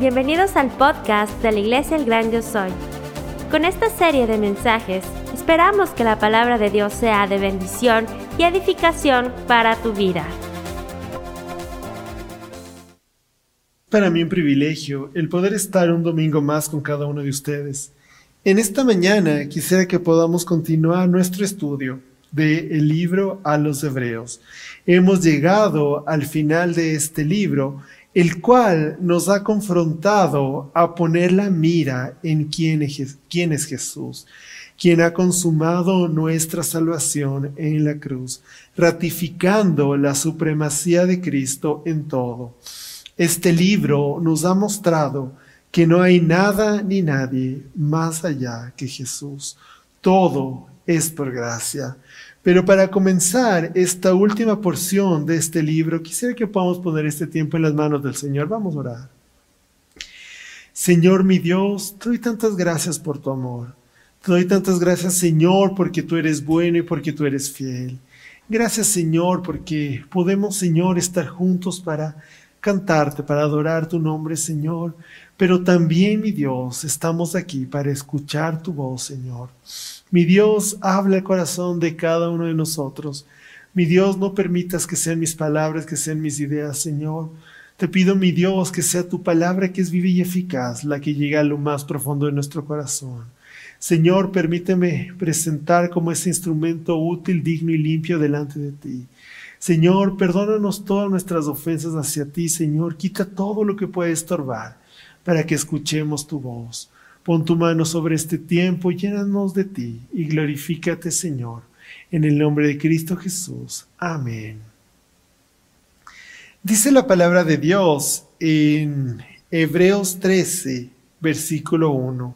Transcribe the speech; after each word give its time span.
Bienvenidos 0.00 0.56
al 0.56 0.76
podcast 0.76 1.40
de 1.40 1.52
la 1.52 1.60
Iglesia 1.60 1.96
El 1.96 2.04
Gran 2.04 2.32
Yo 2.32 2.42
Soy. 2.42 2.68
Con 3.48 3.64
esta 3.64 3.88
serie 3.90 4.26
de 4.26 4.38
mensajes, 4.38 5.04
esperamos 5.32 5.90
que 5.90 6.02
la 6.02 6.18
palabra 6.18 6.58
de 6.58 6.68
Dios 6.68 6.92
sea 6.92 7.28
de 7.28 7.38
bendición 7.38 8.04
y 8.36 8.42
edificación 8.42 9.32
para 9.46 9.76
tu 9.76 9.92
vida. 9.92 10.26
Para 13.88 14.10
mí 14.10 14.24
un 14.24 14.28
privilegio 14.28 15.12
el 15.14 15.28
poder 15.28 15.54
estar 15.54 15.88
un 15.92 16.02
domingo 16.02 16.42
más 16.42 16.68
con 16.68 16.80
cada 16.80 17.06
uno 17.06 17.22
de 17.22 17.30
ustedes. 17.30 17.92
En 18.44 18.58
esta 18.58 18.82
mañana 18.82 19.48
quisiera 19.48 19.86
que 19.86 20.00
podamos 20.00 20.44
continuar 20.44 21.08
nuestro 21.08 21.44
estudio 21.44 22.00
del 22.32 22.88
libro 22.88 23.40
a 23.44 23.56
los 23.58 23.84
hebreos. 23.84 24.40
Hemos 24.86 25.22
llegado 25.22 26.02
al 26.08 26.26
final 26.26 26.74
de 26.74 26.96
este 26.96 27.24
libro 27.24 27.80
el 28.14 28.40
cual 28.40 28.96
nos 29.00 29.28
ha 29.28 29.42
confrontado 29.42 30.70
a 30.72 30.94
poner 30.94 31.32
la 31.32 31.50
mira 31.50 32.16
en 32.22 32.44
quién 32.44 32.82
es, 32.82 33.18
es 33.28 33.66
Jesús, 33.66 34.26
quien 34.80 35.00
ha 35.00 35.12
consumado 35.12 36.06
nuestra 36.06 36.62
salvación 36.62 37.52
en 37.56 37.84
la 37.84 37.98
cruz, 37.98 38.40
ratificando 38.76 39.96
la 39.96 40.14
supremacía 40.14 41.06
de 41.06 41.20
Cristo 41.20 41.82
en 41.86 42.06
todo. 42.06 42.54
Este 43.16 43.52
libro 43.52 44.20
nos 44.22 44.44
ha 44.44 44.54
mostrado 44.54 45.32
que 45.72 45.86
no 45.86 46.00
hay 46.00 46.20
nada 46.20 46.82
ni 46.82 47.02
nadie 47.02 47.66
más 47.74 48.24
allá 48.24 48.72
que 48.76 48.86
Jesús. 48.86 49.56
Todo 50.00 50.68
es 50.86 51.10
por 51.10 51.32
gracia. 51.32 51.96
Pero 52.44 52.62
para 52.62 52.90
comenzar 52.90 53.72
esta 53.74 54.12
última 54.14 54.60
porción 54.60 55.24
de 55.24 55.36
este 55.36 55.62
libro, 55.62 56.02
quisiera 56.02 56.34
que 56.34 56.46
podamos 56.46 56.78
poner 56.78 57.06
este 57.06 57.26
tiempo 57.26 57.56
en 57.56 57.62
las 57.62 57.72
manos 57.72 58.02
del 58.02 58.14
Señor. 58.14 58.48
Vamos 58.48 58.76
a 58.76 58.78
orar. 58.80 59.10
Señor 60.70 61.24
mi 61.24 61.38
Dios, 61.38 61.96
te 61.98 62.10
doy 62.10 62.18
tantas 62.18 62.54
gracias 62.54 62.98
por 62.98 63.16
tu 63.16 63.30
amor. 63.30 63.74
Te 64.22 64.30
doy 64.30 64.44
tantas 64.44 64.78
gracias, 64.78 65.14
Señor, 65.14 65.74
porque 65.74 66.02
tú 66.02 66.16
eres 66.16 66.44
bueno 66.44 66.76
y 66.76 66.82
porque 66.82 67.14
tú 67.14 67.24
eres 67.24 67.50
fiel. 67.50 67.98
Gracias, 68.46 68.88
Señor, 68.88 69.42
porque 69.42 70.04
podemos, 70.10 70.54
Señor, 70.54 70.98
estar 70.98 71.26
juntos 71.26 71.80
para 71.80 72.14
cantarte, 72.60 73.22
para 73.22 73.40
adorar 73.40 73.88
tu 73.88 73.98
nombre, 73.98 74.36
Señor. 74.36 74.94
Pero 75.38 75.64
también, 75.64 76.20
mi 76.20 76.30
Dios, 76.30 76.84
estamos 76.84 77.34
aquí 77.34 77.64
para 77.64 77.90
escuchar 77.90 78.62
tu 78.62 78.74
voz, 78.74 79.04
Señor. 79.04 79.48
Mi 80.10 80.24
Dios, 80.24 80.78
habla 80.80 81.16
el 81.16 81.22
corazón 81.24 81.80
de 81.80 81.96
cada 81.96 82.30
uno 82.30 82.44
de 82.46 82.54
nosotros. 82.54 83.26
Mi 83.72 83.84
Dios, 83.84 84.18
no 84.18 84.34
permitas 84.34 84.86
que 84.86 84.96
sean 84.96 85.18
mis 85.18 85.34
palabras, 85.34 85.86
que 85.86 85.96
sean 85.96 86.20
mis 86.20 86.38
ideas, 86.38 86.78
Señor. 86.78 87.30
Te 87.76 87.88
pido, 87.88 88.14
mi 88.14 88.30
Dios, 88.30 88.70
que 88.70 88.82
sea 88.82 89.08
tu 89.08 89.22
palabra 89.22 89.72
que 89.72 89.80
es 89.80 89.90
viva 89.90 90.06
y 90.06 90.20
eficaz, 90.20 90.84
la 90.84 91.00
que 91.00 91.14
llega 91.14 91.40
a 91.40 91.44
lo 91.44 91.58
más 91.58 91.84
profundo 91.84 92.26
de 92.26 92.32
nuestro 92.32 92.64
corazón. 92.64 93.24
Señor, 93.80 94.30
permíteme 94.30 95.12
presentar 95.18 95.90
como 95.90 96.12
ese 96.12 96.28
instrumento 96.28 96.96
útil, 96.96 97.42
digno 97.42 97.72
y 97.72 97.78
limpio 97.78 98.18
delante 98.18 98.60
de 98.60 98.72
ti. 98.72 99.06
Señor, 99.58 100.16
perdónanos 100.16 100.84
todas 100.84 101.10
nuestras 101.10 101.46
ofensas 101.46 101.94
hacia 101.94 102.26
ti, 102.26 102.48
Señor. 102.48 102.96
Quita 102.96 103.24
todo 103.24 103.64
lo 103.64 103.76
que 103.76 103.88
puede 103.88 104.12
estorbar 104.12 104.78
para 105.24 105.44
que 105.44 105.54
escuchemos 105.54 106.26
tu 106.26 106.38
voz. 106.38 106.90
Pon 107.24 107.42
tu 107.42 107.56
mano 107.56 107.86
sobre 107.86 108.14
este 108.16 108.36
tiempo, 108.36 108.90
llénanos 108.90 109.54
de 109.54 109.64
ti 109.64 110.00
y 110.12 110.26
glorifícate, 110.26 111.10
Señor, 111.10 111.62
en 112.10 112.24
el 112.24 112.36
nombre 112.36 112.66
de 112.66 112.76
Cristo 112.76 113.16
Jesús. 113.16 113.86
Amén. 113.96 114.58
Dice 116.62 116.92
la 116.92 117.06
palabra 117.06 117.42
de 117.42 117.56
Dios 117.56 118.26
en 118.38 119.22
Hebreos 119.50 120.20
13, 120.20 120.90
versículo 121.20 121.92
1. 121.92 122.34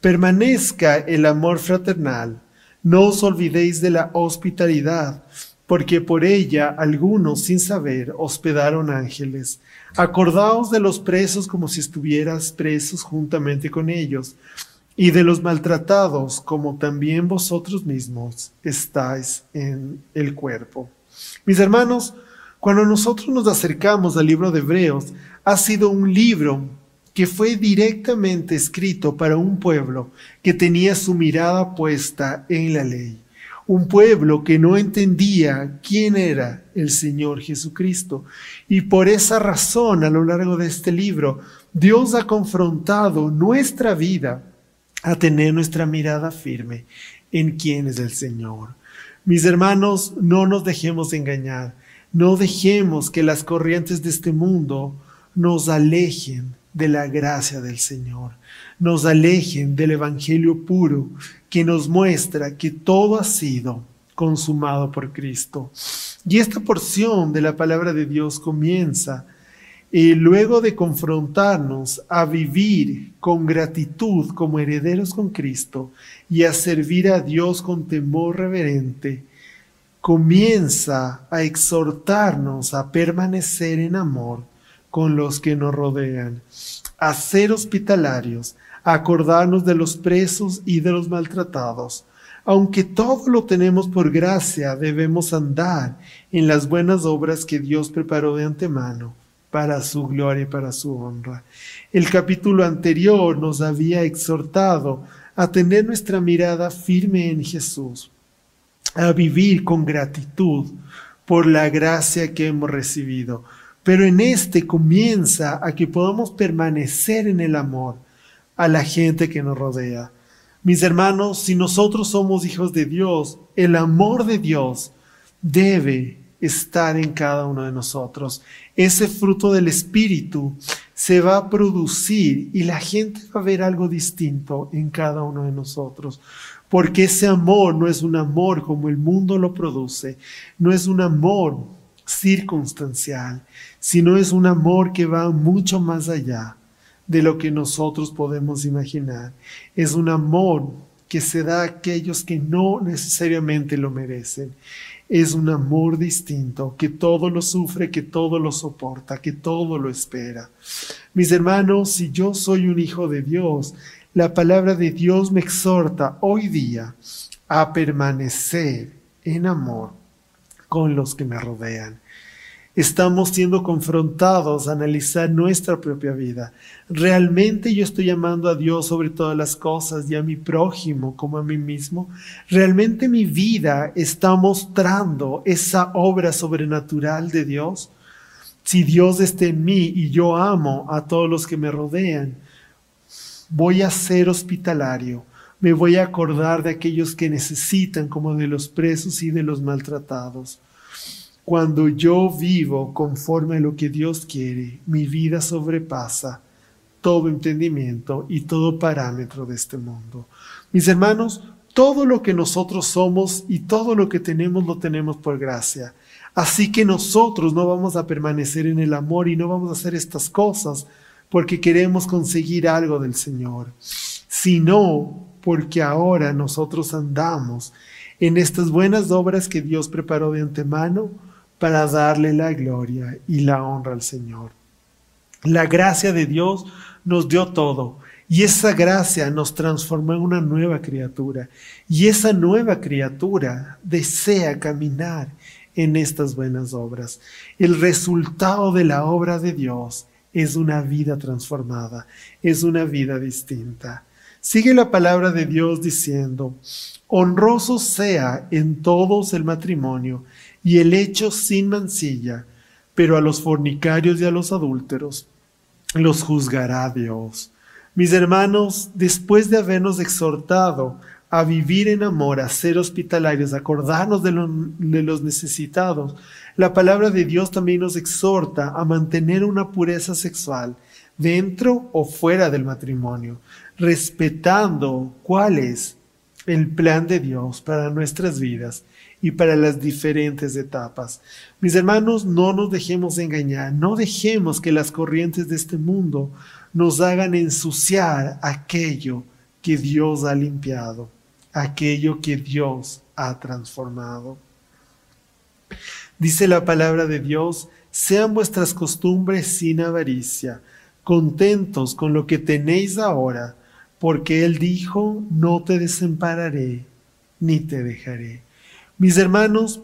Permanezca 0.00 0.96
el 0.96 1.26
amor 1.26 1.58
fraternal, 1.58 2.40
no 2.82 3.02
os 3.02 3.22
olvidéis 3.22 3.82
de 3.82 3.90
la 3.90 4.10
hospitalidad, 4.14 5.24
porque 5.66 6.00
por 6.00 6.24
ella 6.24 6.74
algunos 6.78 7.42
sin 7.42 7.58
saber 7.58 8.14
hospedaron 8.16 8.90
ángeles. 8.90 9.60
Acordaos 9.96 10.70
de 10.70 10.80
los 10.80 11.00
presos 11.00 11.46
como 11.46 11.68
si 11.68 11.80
estuvieras 11.80 12.52
presos 12.52 13.02
juntamente 13.02 13.70
con 13.70 13.90
ellos, 13.90 14.36
y 14.98 15.10
de 15.10 15.24
los 15.24 15.42
maltratados 15.42 16.40
como 16.40 16.76
también 16.76 17.28
vosotros 17.28 17.84
mismos 17.84 18.52
estáis 18.62 19.42
en 19.52 20.02
el 20.14 20.34
cuerpo. 20.34 20.88
Mis 21.44 21.58
hermanos, 21.58 22.14
cuando 22.60 22.84
nosotros 22.86 23.28
nos 23.28 23.46
acercamos 23.46 24.16
al 24.16 24.26
libro 24.26 24.50
de 24.50 24.60
Hebreos, 24.60 25.12
ha 25.44 25.56
sido 25.58 25.90
un 25.90 26.14
libro 26.14 26.62
que 27.12 27.26
fue 27.26 27.56
directamente 27.56 28.54
escrito 28.54 29.16
para 29.16 29.36
un 29.36 29.58
pueblo 29.58 30.10
que 30.42 30.54
tenía 30.54 30.94
su 30.94 31.14
mirada 31.14 31.74
puesta 31.74 32.46
en 32.48 32.72
la 32.72 32.84
ley 32.84 33.20
un 33.66 33.88
pueblo 33.88 34.44
que 34.44 34.58
no 34.58 34.76
entendía 34.76 35.80
quién 35.82 36.16
era 36.16 36.64
el 36.74 36.90
Señor 36.90 37.40
Jesucristo. 37.40 38.24
Y 38.68 38.82
por 38.82 39.08
esa 39.08 39.38
razón, 39.38 40.04
a 40.04 40.10
lo 40.10 40.24
largo 40.24 40.56
de 40.56 40.66
este 40.66 40.92
libro, 40.92 41.40
Dios 41.72 42.14
ha 42.14 42.26
confrontado 42.26 43.30
nuestra 43.30 43.94
vida 43.94 44.42
a 45.02 45.16
tener 45.16 45.52
nuestra 45.52 45.86
mirada 45.86 46.30
firme 46.30 46.84
en 47.32 47.56
quién 47.56 47.88
es 47.88 47.98
el 47.98 48.10
Señor. 48.10 48.70
Mis 49.24 49.44
hermanos, 49.44 50.14
no 50.20 50.46
nos 50.46 50.64
dejemos 50.64 51.12
engañar, 51.12 51.74
no 52.12 52.36
dejemos 52.36 53.10
que 53.10 53.24
las 53.24 53.42
corrientes 53.42 54.02
de 54.02 54.10
este 54.10 54.32
mundo 54.32 54.94
nos 55.34 55.68
alejen 55.68 56.54
de 56.72 56.88
la 56.88 57.08
gracia 57.08 57.60
del 57.60 57.78
Señor, 57.78 58.32
nos 58.78 59.04
alejen 59.04 59.74
del 59.74 59.92
Evangelio 59.92 60.64
puro 60.64 61.08
que 61.48 61.64
nos 61.64 61.88
muestra 61.88 62.56
que 62.56 62.70
todo 62.70 63.18
ha 63.18 63.24
sido 63.24 63.82
consumado 64.14 64.90
por 64.90 65.12
Cristo. 65.12 65.70
Y 66.28 66.38
esta 66.38 66.60
porción 66.60 67.32
de 67.32 67.40
la 67.40 67.56
palabra 67.56 67.92
de 67.92 68.06
Dios 68.06 68.40
comienza 68.40 69.26
eh, 69.92 70.14
luego 70.16 70.60
de 70.60 70.74
confrontarnos 70.74 72.02
a 72.08 72.24
vivir 72.24 73.12
con 73.20 73.46
gratitud 73.46 74.34
como 74.34 74.58
herederos 74.58 75.14
con 75.14 75.30
Cristo 75.30 75.92
y 76.28 76.42
a 76.42 76.52
servir 76.52 77.08
a 77.08 77.20
Dios 77.20 77.62
con 77.62 77.86
temor 77.86 78.36
reverente, 78.36 79.24
comienza 80.00 81.26
a 81.30 81.42
exhortarnos 81.42 82.74
a 82.74 82.90
permanecer 82.90 83.78
en 83.78 83.96
amor 83.96 84.42
con 84.90 85.14
los 85.14 85.40
que 85.40 85.54
nos 85.54 85.74
rodean, 85.74 86.42
a 86.98 87.14
ser 87.14 87.52
hospitalarios, 87.52 88.56
acordarnos 88.92 89.64
de 89.64 89.74
los 89.74 89.96
presos 89.96 90.62
y 90.64 90.78
de 90.78 90.92
los 90.92 91.08
maltratados. 91.08 92.04
Aunque 92.44 92.84
todo 92.84 93.28
lo 93.28 93.42
tenemos 93.42 93.88
por 93.88 94.12
gracia, 94.12 94.76
debemos 94.76 95.32
andar 95.32 95.98
en 96.30 96.46
las 96.46 96.68
buenas 96.68 97.04
obras 97.04 97.44
que 97.44 97.58
Dios 97.58 97.90
preparó 97.90 98.36
de 98.36 98.44
antemano 98.44 99.12
para 99.50 99.82
su 99.82 100.06
gloria 100.06 100.44
y 100.44 100.46
para 100.46 100.70
su 100.70 100.96
honra. 100.96 101.42
El 101.92 102.08
capítulo 102.08 102.64
anterior 102.64 103.36
nos 103.36 103.60
había 103.60 104.02
exhortado 104.02 105.02
a 105.34 105.50
tener 105.50 105.84
nuestra 105.84 106.20
mirada 106.20 106.70
firme 106.70 107.30
en 107.30 107.42
Jesús, 107.42 108.12
a 108.94 109.10
vivir 109.10 109.64
con 109.64 109.84
gratitud 109.84 110.66
por 111.24 111.46
la 111.46 111.68
gracia 111.70 112.32
que 112.32 112.46
hemos 112.46 112.70
recibido, 112.70 113.42
pero 113.82 114.04
en 114.04 114.20
este 114.20 114.64
comienza 114.64 115.58
a 115.60 115.74
que 115.74 115.88
podamos 115.88 116.30
permanecer 116.30 117.26
en 117.26 117.40
el 117.40 117.56
amor 117.56 118.05
a 118.56 118.68
la 118.68 118.82
gente 118.84 119.28
que 119.28 119.42
nos 119.42 119.56
rodea. 119.56 120.12
Mis 120.62 120.82
hermanos, 120.82 121.38
si 121.38 121.54
nosotros 121.54 122.08
somos 122.08 122.44
hijos 122.44 122.72
de 122.72 122.86
Dios, 122.86 123.38
el 123.54 123.76
amor 123.76 124.24
de 124.26 124.38
Dios 124.38 124.92
debe 125.40 126.18
estar 126.40 126.96
en 126.96 127.12
cada 127.12 127.46
uno 127.46 127.62
de 127.62 127.72
nosotros. 127.72 128.42
Ese 128.74 129.08
fruto 129.08 129.52
del 129.52 129.68
Espíritu 129.68 130.56
se 130.92 131.20
va 131.20 131.36
a 131.36 131.50
producir 131.50 132.50
y 132.52 132.64
la 132.64 132.80
gente 132.80 133.20
va 133.34 133.40
a 133.40 133.44
ver 133.44 133.62
algo 133.62 133.88
distinto 133.88 134.68
en 134.72 134.90
cada 134.90 135.22
uno 135.22 135.44
de 135.44 135.52
nosotros. 135.52 136.20
Porque 136.68 137.04
ese 137.04 137.26
amor 137.28 137.74
no 137.74 137.86
es 137.86 138.02
un 138.02 138.16
amor 138.16 138.62
como 138.62 138.88
el 138.88 138.96
mundo 138.96 139.38
lo 139.38 139.54
produce, 139.54 140.18
no 140.58 140.72
es 140.72 140.86
un 140.86 141.00
amor 141.00 141.58
circunstancial, 142.04 143.44
sino 143.78 144.16
es 144.16 144.32
un 144.32 144.46
amor 144.46 144.92
que 144.92 145.06
va 145.06 145.30
mucho 145.30 145.78
más 145.78 146.08
allá 146.08 146.56
de 147.06 147.22
lo 147.22 147.38
que 147.38 147.50
nosotros 147.50 148.10
podemos 148.10 148.64
imaginar. 148.64 149.32
Es 149.74 149.94
un 149.94 150.08
amor 150.08 150.70
que 151.08 151.20
se 151.20 151.42
da 151.42 151.62
a 151.62 151.66
aquellos 151.66 152.24
que 152.24 152.38
no 152.38 152.80
necesariamente 152.80 153.76
lo 153.76 153.90
merecen. 153.90 154.52
Es 155.08 155.34
un 155.34 155.48
amor 155.48 155.98
distinto, 155.98 156.74
que 156.76 156.88
todo 156.88 157.30
lo 157.30 157.40
sufre, 157.40 157.92
que 157.92 158.02
todo 158.02 158.40
lo 158.40 158.50
soporta, 158.50 159.18
que 159.18 159.32
todo 159.32 159.78
lo 159.78 159.88
espera. 159.88 160.50
Mis 161.14 161.30
hermanos, 161.30 161.92
si 161.92 162.10
yo 162.10 162.34
soy 162.34 162.66
un 162.66 162.80
hijo 162.80 163.06
de 163.06 163.22
Dios, 163.22 163.74
la 164.14 164.34
palabra 164.34 164.74
de 164.74 164.90
Dios 164.90 165.30
me 165.30 165.40
exhorta 165.40 166.18
hoy 166.22 166.48
día 166.48 166.94
a 167.46 167.72
permanecer 167.72 168.90
en 169.22 169.46
amor 169.46 169.90
con 170.68 170.96
los 170.96 171.14
que 171.14 171.24
me 171.24 171.38
rodean. 171.38 172.00
Estamos 172.76 173.30
siendo 173.30 173.62
confrontados 173.62 174.68
a 174.68 174.72
analizar 174.72 175.30
nuestra 175.30 175.80
propia 175.80 176.12
vida. 176.12 176.52
¿Realmente 176.90 177.74
yo 177.74 177.82
estoy 177.82 178.10
amando 178.10 178.50
a 178.50 178.54
Dios 178.54 178.88
sobre 178.88 179.08
todas 179.08 179.34
las 179.34 179.56
cosas 179.56 180.08
y 180.10 180.14
a 180.14 180.22
mi 180.22 180.36
prójimo 180.36 181.16
como 181.16 181.38
a 181.38 181.42
mí 181.42 181.56
mismo? 181.56 182.10
¿Realmente 182.50 183.08
mi 183.08 183.24
vida 183.24 183.92
está 183.96 184.36
mostrando 184.36 185.42
esa 185.46 185.90
obra 185.94 186.32
sobrenatural 186.32 187.30
de 187.30 187.46
Dios? 187.46 187.90
Si 188.62 188.84
Dios 188.84 189.20
está 189.20 189.46
en 189.46 189.64
mí 189.64 189.92
y 189.94 190.10
yo 190.10 190.36
amo 190.36 190.86
a 190.90 191.06
todos 191.06 191.30
los 191.30 191.46
que 191.46 191.56
me 191.56 191.70
rodean, 191.70 192.34
voy 193.48 193.80
a 193.80 193.90
ser 193.90 194.28
hospitalario. 194.28 195.24
Me 195.60 195.72
voy 195.72 195.96
a 195.96 196.02
acordar 196.02 196.62
de 196.62 196.70
aquellos 196.70 197.16
que 197.16 197.30
necesitan 197.30 198.08
como 198.08 198.34
de 198.34 198.46
los 198.46 198.68
presos 198.68 199.22
y 199.22 199.30
de 199.30 199.42
los 199.42 199.62
maltratados. 199.62 200.60
Cuando 201.46 201.88
yo 201.88 202.28
vivo 202.28 202.92
conforme 202.92 203.58
a 203.58 203.60
lo 203.60 203.76
que 203.76 203.88
Dios 203.88 204.26
quiere, 204.26 204.80
mi 204.84 205.06
vida 205.06 205.40
sobrepasa 205.40 206.40
todo 207.00 207.28
entendimiento 207.28 208.26
y 208.28 208.40
todo 208.40 208.80
parámetro 208.80 209.46
de 209.46 209.54
este 209.54 209.78
mundo. 209.78 210.26
Mis 210.72 210.88
hermanos, 210.88 211.44
todo 211.72 212.04
lo 212.04 212.20
que 212.20 212.34
nosotros 212.34 212.88
somos 212.88 213.44
y 213.48 213.60
todo 213.60 213.94
lo 213.94 214.08
que 214.08 214.18
tenemos 214.18 214.66
lo 214.66 214.78
tenemos 214.78 215.18
por 215.18 215.38
gracia. 215.38 215.94
Así 216.34 216.72
que 216.72 216.84
nosotros 216.84 217.54
no 217.54 217.64
vamos 217.64 217.94
a 217.94 218.08
permanecer 218.08 218.66
en 218.66 218.80
el 218.80 218.92
amor 218.92 219.28
y 219.28 219.36
no 219.36 219.46
vamos 219.46 219.68
a 219.68 219.74
hacer 219.74 219.94
estas 219.94 220.28
cosas 220.28 220.88
porque 221.30 221.60
queremos 221.60 222.08
conseguir 222.08 222.68
algo 222.68 222.98
del 222.98 223.14
Señor, 223.14 223.72
sino 223.78 225.28
porque 225.42 225.80
ahora 225.80 226.32
nosotros 226.32 226.92
andamos 226.92 227.72
en 228.18 228.36
estas 228.36 228.68
buenas 228.68 229.12
obras 229.12 229.48
que 229.48 229.62
Dios 229.62 229.88
preparó 229.88 230.32
de 230.32 230.40
antemano 230.40 231.24
para 231.58 231.86
darle 231.86 232.32
la 232.32 232.52
gloria 232.52 233.18
y 233.26 233.40
la 233.40 233.62
honra 233.62 233.92
al 233.92 234.02
Señor. 234.02 234.50
La 235.42 235.66
gracia 235.66 236.12
de 236.12 236.26
Dios 236.26 236.66
nos 237.04 237.28
dio 237.28 237.48
todo 237.48 237.98
y 238.28 238.42
esa 238.42 238.72
gracia 238.72 239.30
nos 239.30 239.54
transformó 239.54 240.12
en 240.14 240.20
una 240.20 240.40
nueva 240.40 240.80
criatura 240.80 241.48
y 241.88 242.08
esa 242.08 242.32
nueva 242.32 242.80
criatura 242.80 243.78
desea 243.82 244.58
caminar 244.58 245.28
en 245.76 245.94
estas 245.94 246.34
buenas 246.34 246.74
obras. 246.74 247.20
El 247.58 247.80
resultado 247.80 248.72
de 248.72 248.84
la 248.84 249.04
obra 249.04 249.38
de 249.38 249.52
Dios 249.52 250.06
es 250.32 250.56
una 250.56 250.82
vida 250.82 251.16
transformada, 251.16 252.06
es 252.42 252.62
una 252.62 252.84
vida 252.84 253.18
distinta. 253.18 254.04
Sigue 254.40 254.74
la 254.74 254.90
palabra 254.90 255.32
de 255.32 255.46
Dios 255.46 255.82
diciendo, 255.82 256.54
honroso 257.08 257.78
sea 257.78 258.46
en 258.50 258.82
todos 258.82 259.32
el 259.32 259.44
matrimonio 259.44 260.24
y 260.66 260.80
el 260.80 260.94
hecho 260.94 261.30
sin 261.30 261.68
mancilla, 261.68 262.44
pero 262.96 263.16
a 263.16 263.20
los 263.20 263.40
fornicarios 263.40 264.20
y 264.20 264.24
a 264.24 264.32
los 264.32 264.50
adúlteros 264.50 265.28
los 265.94 266.24
juzgará 266.24 266.90
Dios. 266.90 267.52
Mis 267.94 268.12
hermanos, 268.12 268.90
después 268.92 269.48
de 269.48 269.58
habernos 269.58 270.00
exhortado 270.00 271.00
a 271.30 271.44
vivir 271.44 271.86
en 271.86 272.02
amor, 272.02 272.40
a 272.40 272.48
ser 272.48 272.78
hospitalarios, 272.78 273.54
a 273.54 273.58
acordarnos 273.58 274.24
de, 274.24 274.32
de, 274.32 275.02
los 275.04 275.22
necesitados, 275.22 276.16
la 276.56 276.74
palabra 276.74 277.10
de 277.10 277.24
Dios 277.24 277.52
también 277.52 277.82
nos 277.82 277.94
exhorta 277.94 278.72
a 278.74 278.84
mantener 278.84 279.44
una 279.44 279.70
pureza 279.70 280.16
sexual 280.16 280.74
dentro 281.16 281.90
o 281.92 282.04
fuera 282.04 282.50
del 282.50 282.64
matrimonio, 282.64 283.38
respetando 283.78 285.14
cuál 285.22 285.58
es 285.58 285.96
el 286.44 286.66
plan 286.66 287.06
de 287.06 287.20
Dios 287.20 287.60
para 287.60 287.88
nuestras 287.90 288.40
vidas 288.40 288.82
y 289.22 289.30
para 289.30 289.56
las 289.56 289.80
diferentes 289.80 290.56
etapas. 290.56 291.20
Mis 291.60 291.74
hermanos, 291.74 292.24
no 292.24 292.52
nos 292.52 292.70
dejemos 292.70 293.18
engañar, 293.18 293.72
no 293.72 293.96
dejemos 293.96 294.60
que 294.60 294.72
las 294.72 294.92
corrientes 294.92 295.48
de 295.48 295.56
este 295.56 295.78
mundo 295.78 296.30
nos 296.72 297.00
hagan 297.00 297.34
ensuciar 297.34 298.38
aquello 298.42 299.22
que 299.62 299.76
Dios 299.76 300.24
ha 300.24 300.34
limpiado, 300.34 301.08
aquello 301.52 302.20
que 302.20 302.36
Dios 302.36 303.02
ha 303.16 303.40
transformado. 303.40 304.38
Dice 306.18 306.46
la 306.46 306.64
palabra 306.64 307.06
de 307.06 307.20
Dios, 307.20 307.68
sean 307.90 308.34
vuestras 308.34 308.74
costumbres 308.74 309.46
sin 309.46 309.80
avaricia, 309.80 310.60
contentos 311.02 311.94
con 311.94 312.12
lo 312.12 312.26
que 312.26 312.38
tenéis 312.38 312.98
ahora, 312.98 313.56
porque 313.98 314.44
Él 314.44 314.58
dijo, 314.58 315.22
no 315.30 315.62
te 315.62 315.78
desampararé 315.78 316.84
ni 317.40 317.60
te 317.60 317.82
dejaré. 317.82 318.45
Mis 318.98 319.18
hermanos, 319.18 319.80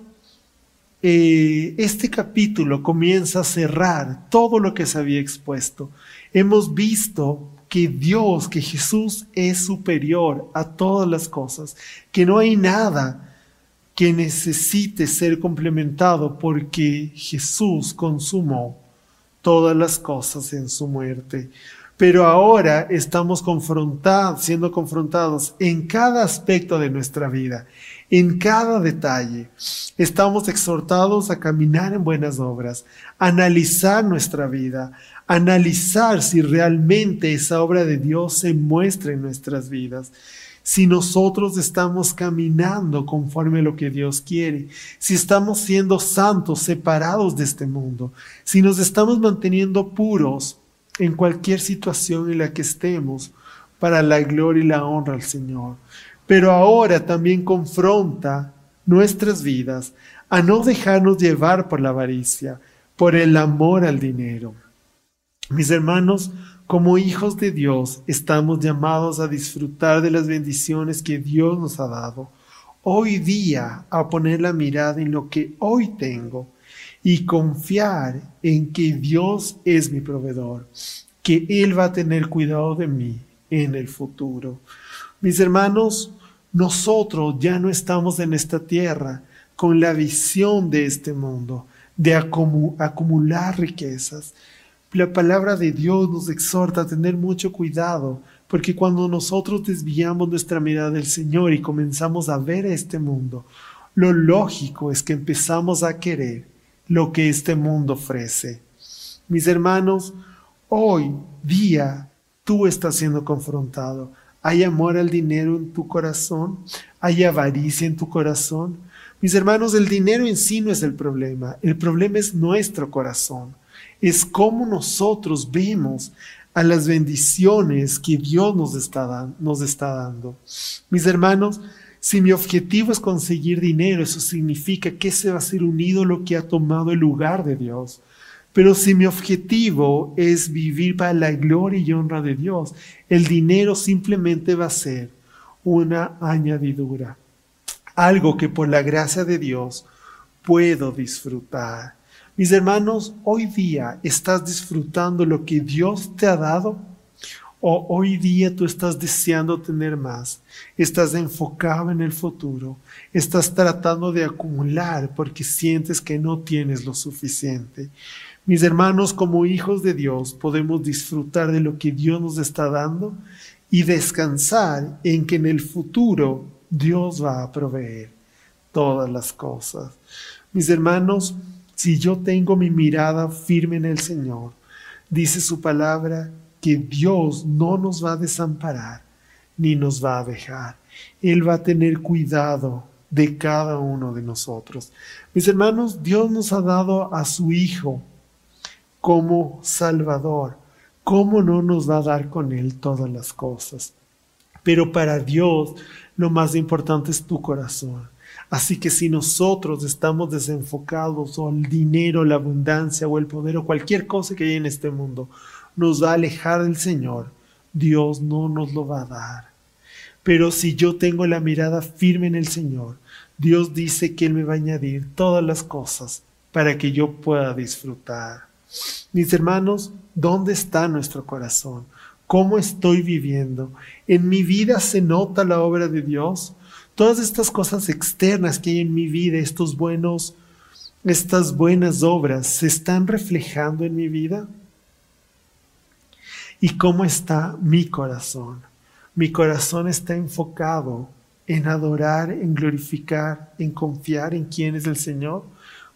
eh, 1.03 1.75
este 1.77 2.09
capítulo 2.09 2.83
comienza 2.83 3.41
a 3.41 3.45
cerrar 3.45 4.31
todo 4.31 4.59
lo 4.59 4.73
que 4.73 4.87
se 4.87 4.99
había 4.99 5.21
expuesto. 5.21 5.91
Hemos 6.33 6.73
visto 6.73 7.51
que 7.69 7.89
Dios, 7.89 8.49
que 8.49 8.63
Jesús 8.63 9.27
es 9.35 9.67
superior 9.67 10.51
a 10.55 10.65
todas 10.65 11.07
las 11.07 11.29
cosas, 11.29 11.77
que 12.11 12.25
no 12.25 12.39
hay 12.39 12.57
nada 12.57 13.37
que 13.95 14.15
necesite 14.15 15.07
ser 15.07 15.39
complementado 15.39 16.39
porque 16.39 17.13
Jesús 17.15 17.93
consumó 17.93 18.79
todas 19.43 19.77
las 19.77 19.99
cosas 19.99 20.55
en 20.55 20.71
su 20.71 20.87
muerte. 20.87 21.51
Pero 21.99 22.27
ahora 22.27 22.89
estamos 22.91 23.43
confrontados, 23.43 24.43
siendo 24.43 24.73
confrontados 24.73 25.55
en 25.59 25.87
cada 25.87 26.25
aspecto 26.25 26.79
de 26.79 26.91
nuestra 26.91 27.29
vida, 27.29 27.67
en 28.13 28.39
cada 28.39 28.79
detalle. 28.79 29.49
Estamos 29.97 30.47
exhortados 30.47 31.31
a 31.31 31.41
caminar 31.41 31.95
en 31.95 32.05
buenas 32.05 32.39
obras, 32.39 32.85
analizar 33.19 34.05
nuestra 34.05 34.47
vida, 34.47 34.93
analizar 35.27 36.23
si 36.23 36.43
realmente 36.43 37.33
esa 37.33 37.63
obra 37.63 37.87
de 37.87 37.97
Dios 37.97 38.39
se 38.39 38.53
muestra 38.53 39.15
en 39.15 39.23
nuestras 39.23 39.71
vidas 39.71 40.13
si 40.65 40.87
nosotros 40.87 41.59
estamos 41.59 42.15
caminando 42.15 43.05
conforme 43.05 43.59
a 43.59 43.63
lo 43.63 43.75
que 43.75 43.91
Dios 43.91 44.21
quiere, 44.21 44.69
si 45.01 45.15
estamos 45.15 45.59
siendo 45.59 45.99
santos, 45.99 46.61
separados 46.61 47.35
de 47.35 47.43
este 47.43 47.67
mundo, 47.67 48.13
si 48.45 48.63
nos 48.63 48.79
estamos 48.79 49.19
manteniendo 49.19 49.89
puros 49.89 50.61
en 51.01 51.15
cualquier 51.15 51.59
situación 51.59 52.31
en 52.31 52.39
la 52.39 52.53
que 52.53 52.63
estemos 52.63 53.33
para 53.81 54.01
la 54.01 54.21
gloria 54.21 54.63
y 54.63 54.69
la 54.69 54.85
honra 54.85 55.15
al 55.15 55.23
Señor. 55.23 55.75
Pero 56.27 56.51
ahora 56.51 57.05
también 57.05 57.45
confronta 57.45 58.53
nuestras 58.87 59.43
vidas 59.43 59.93
a 60.29 60.43
no 60.43 60.65
dejarnos 60.65 61.19
llevar 61.19 61.69
por 61.69 61.81
la 61.81 61.91
avaricia, 61.91 62.61
por 62.97 63.15
el 63.15 63.37
amor 63.37 63.85
al 63.85 63.99
dinero. 63.99 64.55
Mis 65.51 65.71
hermanos, 65.71 66.31
como 66.67 66.97
hijos 66.97 67.37
de 67.37 67.51
Dios 67.51 68.03
estamos 68.07 68.61
llamados 68.61 69.21
a 69.21 69.29
disfrutar 69.29 70.01
de 70.01 70.11
las 70.11 70.27
bendiciones 70.27 71.03
que 71.03 71.19
Dios 71.19 71.59
nos 71.59 71.79
ha 71.79 71.87
dado. 71.87 72.31
Hoy 72.83 73.19
día 73.19 73.85
a 73.91 74.09
poner 74.09 74.41
la 74.41 74.53
mirada 74.53 75.03
en 75.03 75.13
lo 75.13 75.29
que 75.29 75.55
hoy 75.59 75.89
tengo 75.99 76.49
y 77.03 77.27
confiar 77.27 78.23
en 78.43 78.73
que 78.73 78.95
Dios 78.95 79.57
es 79.65 79.93
mi 79.93 80.01
proveedor, 80.01 80.67
que 81.23 81.45
Él 81.49 81.79
va 81.79 81.85
a 81.85 81.93
tener 81.93 82.29
cuidado 82.29 82.75
de 82.75 82.87
mí 82.87 83.21
en 83.51 83.75
el 83.75 83.89
futuro. 83.89 84.59
Mis 85.23 85.39
hermanos, 85.39 86.11
nosotros 86.53 87.37
ya 87.39 87.61
no 87.61 87.71
estamos 87.71 88.19
en 88.19 88.35
esta 88.35 88.59
tierra 88.59 89.23
con 89.55 89.79
la 89.79 89.93
visión 89.93 90.69
de 90.69 90.85
este 90.85 91.13
mundo, 91.13 91.65
de 91.97 92.17
acumular 92.17 93.57
riquezas. 93.57 94.35
La 94.93 95.13
palabra 95.13 95.55
de 95.55 95.71
Dios 95.71 96.11
nos 96.11 96.29
exhorta 96.29 96.81
a 96.81 96.87
tener 96.89 97.17
mucho 97.17 97.53
cuidado, 97.53 98.21
porque 98.49 98.75
cuando 98.75 99.07
nosotros 99.07 99.63
desviamos 99.65 100.29
nuestra 100.29 100.59
mirada 100.59 100.91
del 100.91 101.07
Señor 101.07 101.53
y 101.53 101.63
comenzamos 101.63 102.29
a 102.29 102.37
ver 102.37 102.67
este 102.67 102.99
mundo, 102.99 103.47
lo 103.95 104.13
lógico 104.13 104.91
es 104.91 105.05
que 105.05 105.13
empezamos 105.13 105.85
a 105.85 106.01
querer 106.01 106.47
lo 106.89 107.13
que 107.13 107.29
este 107.29 107.55
mundo 107.55 107.93
ofrece. 107.93 108.61
Mis 109.29 109.47
hermanos, 109.47 110.15
hoy 110.69 111.15
día 111.45 112.11
tú 112.43 112.67
estás 112.67 112.97
siendo 112.97 113.25
confrontado. 113.25 114.11
¿Hay 114.43 114.65
amor 114.65 114.97
al 114.97 115.09
dinero 115.09 115.57
en 115.57 115.73
tu 115.73 115.87
corazón? 115.87 116.59
¿Hay 117.01 117.23
avaricia 117.23 117.87
en 117.87 117.97
tu 117.97 118.09
corazón? 118.09 118.77
Mis 119.21 119.35
hermanos, 119.35 119.73
el 119.75 119.89
dinero 119.89 120.27
en 120.27 120.37
sí 120.37 120.61
no 120.61 120.73
es 120.73 120.83
el 120.83 120.95
problema. 120.95 121.57
El 121.63 121.77
problema 121.77 122.19
es 122.19 122.35
nuestro 122.35 122.91
corazón. 122.91 123.55
Es 124.01 124.25
cómo 124.25 124.67
nosotros 124.67 125.49
vemos 125.51 126.13
a 126.55 126.65
las 126.65 126.89
bendiciones 126.89 128.01
que 128.01 128.17
Dios 128.17 128.55
nos 128.57 128.75
está, 128.75 129.07
dando. 129.07 130.37
Mis 130.91 131.07
hermanos, 131.07 131.61
si 132.01 132.21
mi 132.21 132.33
objetivo 132.33 132.91
es 132.91 132.99
conseguir 132.99 133.61
dinero, 133.61 134.03
eso 134.03 134.19
significa 134.19 134.91
que 134.91 135.09
ese 135.09 135.31
va 135.31 135.39
a 135.39 135.41
ser 135.41 135.63
un 135.63 135.79
ídolo 135.79 136.25
que 136.25 136.37
ha 136.37 136.49
tomado 136.49 136.91
el 136.91 136.99
lugar 136.99 137.45
de 137.45 137.55
Dios. 137.55 138.03
Pero 138.53 138.75
si 138.75 138.95
mi 138.95 139.07
objetivo 139.07 140.15
es 140.17 140.53
vivir 140.53 140.97
para 140.97 141.15
la 141.15 141.33
gloria 141.33 141.81
y 141.81 141.93
honra 141.93 142.21
de 142.21 142.35
Dios, 142.35 142.75
el 143.09 143.27
dinero 143.27 143.75
simplemente 143.75 144.55
va 144.55 144.67
a 144.67 144.71
ser 144.71 145.11
una 145.65 146.17
añadidura. 146.21 147.17
Algo 147.95 148.37
que 148.37 148.49
por 148.49 148.69
la 148.69 148.83
gracia 148.83 149.25
de 149.25 149.39
Dios 149.39 149.87
puedo 150.43 150.93
disfrutar. 150.93 151.95
Mis 152.37 152.51
hermanos, 152.53 153.15
hoy 153.25 153.47
día 153.47 153.99
estás 154.03 154.45
disfrutando 154.45 155.25
lo 155.25 155.45
que 155.45 155.61
Dios 155.61 156.15
te 156.17 156.27
ha 156.27 156.37
dado 156.37 156.79
o 157.65 157.87
hoy 157.89 158.17
día 158.17 158.55
tú 158.55 158.65
estás 158.65 158.99
deseando 158.99 159.61
tener 159.61 159.97
más, 159.97 160.41
estás 160.77 161.15
enfocado 161.15 161.93
en 161.93 162.01
el 162.01 162.11
futuro, 162.11 162.77
estás 163.13 163.55
tratando 163.55 164.11
de 164.11 164.25
acumular 164.25 165.15
porque 165.15 165.45
sientes 165.45 166.01
que 166.01 166.19
no 166.19 166.41
tienes 166.41 166.85
lo 166.85 166.93
suficiente. 166.93 167.89
Mis 168.45 168.65
hermanos, 168.65 169.15
como 169.15 169.47
hijos 169.47 169.85
de 169.85 169.95
Dios, 169.95 170.35
podemos 170.35 170.83
disfrutar 170.83 171.53
de 171.53 171.61
lo 171.61 171.79
que 171.79 171.93
Dios 171.93 172.21
nos 172.21 172.39
está 172.39 172.69
dando 172.69 173.15
y 173.71 173.85
descansar 173.85 174.99
en 175.05 175.27
que 175.27 175.37
en 175.37 175.47
el 175.47 175.61
futuro 175.61 176.45
Dios 176.69 177.23
va 177.23 177.45
a 177.45 177.53
proveer 177.53 178.11
todas 178.73 179.09
las 179.09 179.33
cosas. 179.33 179.93
Mis 180.53 180.69
hermanos, 180.69 181.37
si 181.77 181.99
yo 182.01 182.19
tengo 182.19 182.57
mi 182.57 182.69
mirada 182.69 183.29
firme 183.29 183.77
en 183.77 183.85
el 183.85 184.01
Señor, 184.01 184.53
dice 185.09 185.41
su 185.41 185.61
palabra 185.61 186.29
que 186.61 186.77
Dios 186.77 187.47
no 187.47 187.79
nos 187.79 188.05
va 188.05 188.13
a 188.13 188.17
desamparar 188.17 189.03
ni 189.57 189.77
nos 189.77 190.05
va 190.05 190.19
a 190.19 190.25
dejar. 190.25 190.77
Él 191.21 191.47
va 191.49 191.55
a 191.55 191.63
tener 191.63 192.01
cuidado 192.01 192.83
de 193.09 193.39
cada 193.39 193.79
uno 193.79 194.13
de 194.13 194.23
nosotros. 194.23 194.93
Mis 195.33 195.47
hermanos, 195.47 196.03
Dios 196.03 196.29
nos 196.29 196.53
ha 196.53 196.61
dado 196.61 197.15
a 197.15 197.25
su 197.25 197.53
Hijo 197.53 198.03
como 199.03 199.59
Salvador. 199.63 200.57
¿Cómo 201.03 201.43
no 201.43 201.61
nos 201.61 201.91
va 201.91 201.99
a 201.99 202.03
dar 202.03 202.31
con 202.31 202.53
Él 202.53 202.77
todas 202.77 203.11
las 203.11 203.33
cosas? 203.33 203.95
Pero 204.63 204.93
para 204.93 205.19
Dios 205.19 205.75
lo 206.17 206.31
más 206.31 206.55
importante 206.55 207.11
es 207.11 207.25
tu 207.25 207.43
corazón. 207.43 208.09
Así 208.49 208.79
que 208.79 208.91
si 208.91 209.09
nosotros 209.09 209.83
estamos 209.83 210.31
desenfocados 210.31 211.37
o 211.37 211.49
el 211.51 211.65
dinero, 211.65 212.25
la 212.25 212.37
abundancia 212.37 213.09
o 213.09 213.19
el 213.19 213.27
poder 213.27 213.57
o 213.57 213.67
cualquier 213.67 214.07
cosa 214.07 214.37
que 214.37 214.45
hay 214.45 214.55
en 214.55 214.67
este 214.67 214.91
mundo 214.91 215.29
nos 215.75 216.01
va 216.01 216.11
a 216.11 216.15
alejar 216.15 216.63
del 216.63 216.77
Señor, 216.77 217.27
Dios 217.73 218.21
no 218.21 218.49
nos 218.49 218.73
lo 218.73 218.87
va 218.87 219.03
a 219.03 219.07
dar. 219.07 219.51
Pero 220.23 220.53
si 220.53 220.77
yo 220.77 220.95
tengo 220.95 221.27
la 221.27 221.41
mirada 221.41 221.83
firme 221.83 222.29
en 222.29 222.37
el 222.37 222.47
Señor, 222.47 222.99
Dios 223.37 223.75
dice 223.75 224.15
que 224.15 224.27
Él 224.27 224.35
me 224.35 224.45
va 224.45 224.53
a 224.53 224.57
añadir 224.57 225.09
todas 225.17 225.43
las 225.43 225.65
cosas 225.65 226.23
para 226.53 226.79
que 226.79 226.93
yo 226.93 227.11
pueda 227.11 227.53
disfrutar. 227.53 228.52
Mis 229.13 229.33
hermanos, 229.33 229.93
¿dónde 230.15 230.53
está 230.53 230.89
nuestro 230.89 231.25
corazón? 231.25 231.85
¿Cómo 232.27 232.59
estoy 232.59 233.03
viviendo? 233.03 233.73
¿En 234.07 234.29
mi 234.29 234.43
vida 234.43 234.81
se 234.81 235.01
nota 235.01 235.45
la 235.45 235.61
obra 235.61 235.89
de 235.89 236.03
Dios? 236.03 236.55
todas 236.95 237.19
estas 237.19 237.51
cosas 237.51 237.89
externas 237.89 238.59
que 238.59 238.71
hay 238.71 238.81
en 238.81 238.95
mi 238.95 239.09
vida, 239.09 239.39
estos 239.39 239.77
buenos, 239.77 240.35
estas 241.05 241.57
buenas 241.57 242.03
obras, 242.03 242.47
¿se 242.47 242.67
están 242.67 243.07
reflejando 243.07 243.85
en 243.85 243.97
mi 243.97 244.09
vida? 244.09 244.47
¿Y 246.61 246.77
cómo 246.77 247.05
está 247.05 247.57
mi 247.61 247.87
corazón? 247.87 248.63
Mi 249.15 249.33
corazón 249.33 249.89
está 249.89 250.15
enfocado 250.15 251.09
en 251.47 251.67
adorar, 251.67 252.31
en 252.31 252.55
glorificar, 252.55 253.53
en 253.59 253.73
confiar 253.73 254.35
en 254.35 254.45
quién 254.45 254.77
es 254.77 254.87
el 254.87 254.97
Señor, 254.97 255.45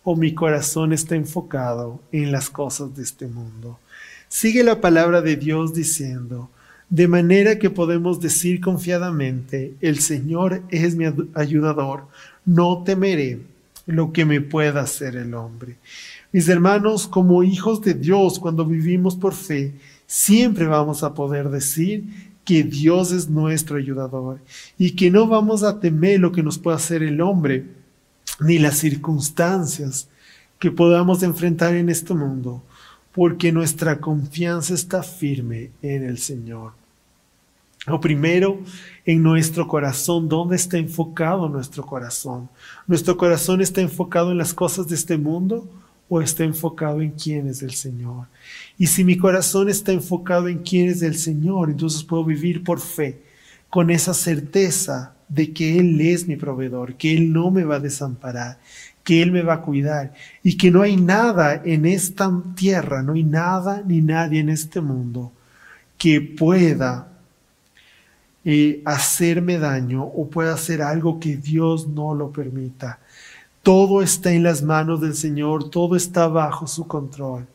o 0.09 0.15
mi 0.15 0.35
corazón 0.35 0.93
está 0.93 1.17
enfocado 1.17 1.99
en 2.13 2.31
las 2.31 2.49
cosas 2.49 2.95
de 2.95 3.03
este 3.03 3.27
mundo. 3.27 3.81
Sigue 4.29 4.63
la 4.63 4.81
palabra 4.81 5.21
de 5.21 5.35
Dios 5.35 5.75
diciendo, 5.75 6.49
de 6.89 7.09
manera 7.09 7.59
que 7.59 7.71
podemos 7.71 8.21
decir 8.21 8.61
confiadamente, 8.61 9.75
el 9.81 9.99
Señor 9.99 10.63
es 10.71 10.95
mi 10.95 11.07
ayudador, 11.35 12.05
no 12.45 12.85
temeré 12.85 13.41
lo 13.87 14.13
que 14.13 14.25
me 14.25 14.41
pueda 14.41 14.83
hacer 14.83 15.17
el 15.17 15.35
hombre. 15.35 15.75
Mis 16.31 16.49
hermanos, 16.49 17.09
como 17.09 17.43
hijos 17.43 17.83
de 17.83 17.95
Dios, 17.95 18.39
cuando 18.39 18.65
vivimos 18.65 19.17
por 19.17 19.35
fe, 19.35 19.75
siempre 20.07 20.67
vamos 20.67 21.03
a 21.03 21.15
poder 21.15 21.51
decir 21.51 22.05
que 22.45 22.63
Dios 22.63 23.11
es 23.11 23.29
nuestro 23.29 23.77
ayudador 23.77 24.39
y 24.79 24.93
que 24.93 25.11
no 25.11 25.27
vamos 25.27 25.65
a 25.65 25.81
temer 25.81 26.21
lo 26.21 26.31
que 26.31 26.45
nos 26.45 26.59
pueda 26.59 26.77
hacer 26.77 27.03
el 27.03 27.21
hombre, 27.21 27.65
ni 28.41 28.59
las 28.59 28.79
circunstancias 28.79 30.09
que 30.59 30.71
podamos 30.71 31.23
enfrentar 31.23 31.75
en 31.75 31.89
este 31.89 32.15
mundo, 32.15 32.63
porque 33.13 33.53
nuestra 33.53 33.99
confianza 33.99 34.75
está 34.75 35.03
firme 35.03 35.71
en 35.83 36.05
el 36.05 36.19
Señor. 36.19 36.73
Lo 37.87 38.01
primero, 38.01 38.61
en 39.05 39.23
nuestro 39.23 39.69
corazón, 39.69 40.29
¿dónde 40.29 40.57
está 40.57 40.77
enfocado 40.77 41.49
nuestro 41.49 41.87
corazón? 41.87 42.49
¿Nuestro 42.87 43.17
corazón 43.17 43.61
está 43.61 43.81
enfocado 43.81 44.33
en 44.33 44.39
las 44.39 44.53
cosas 44.53 44.89
de 44.89 44.97
este 44.97 45.17
mundo 45.17 45.69
o 46.09 46.21
está 46.21 46.43
enfocado 46.43 47.01
en 47.01 47.13
quién 47.13 47.47
es 47.47 47.63
el 47.63 47.75
Señor? 47.75 48.27
Y 48.77 48.89
si 48.89 49.05
mi 49.05 49.17
corazón 49.17 49.69
está 49.69 49.93
enfocado 49.93 50.49
en 50.49 50.59
quién 50.59 50.89
es 50.89 51.01
el 51.03 51.17
Señor, 51.17 51.71
entonces 51.71 52.03
puedo 52.03 52.25
vivir 52.25 52.65
por 52.65 52.81
fe, 52.81 53.23
con 53.71 53.91
esa 53.91 54.15
certeza 54.15 55.16
de 55.29 55.53
que 55.53 55.79
Él 55.79 56.01
es 56.01 56.27
mi 56.27 56.37
proveedor, 56.37 56.95
que 56.95 57.17
Él 57.17 57.33
no 57.33 57.51
me 57.51 57.65
va 57.65 57.77
a 57.77 57.81
desamparar, 57.81 58.59
que 59.03 59.23
Él 59.23 59.33
me 59.33 59.43
va 59.43 59.55
a 59.55 59.63
cuidar 59.63 60.15
y 60.43 60.57
que 60.57 60.71
no 60.71 60.83
hay 60.83 60.97
nada 60.97 61.63
en 61.65 61.87
esta 61.87 62.31
tierra, 62.55 63.03
no 63.03 63.15
hay 63.15 63.25
nada 63.25 63.83
ni 63.87 64.01
nadie 64.01 64.41
en 64.41 64.49
este 64.49 64.81
mundo 64.81 65.33
que 65.99 66.21
pueda 66.21 67.09
eh, 68.45 68.83
hacerme 68.85 69.59
daño 69.59 70.05
o 70.05 70.29
pueda 70.29 70.55
hacer 70.55 70.83
algo 70.83 71.19
que 71.19 71.37
Dios 71.37 71.89
no 71.89 72.15
lo 72.15 72.31
permita. 72.31 73.01
Todo 73.63 74.03
está 74.03 74.33
en 74.33 74.45
las 74.45 74.63
manos 74.63 75.01
del 75.01 75.15
Señor, 75.15 75.71
todo 75.71 75.97
está 75.97 76.29
bajo 76.29 76.69
su 76.69 76.87
control 76.87 77.47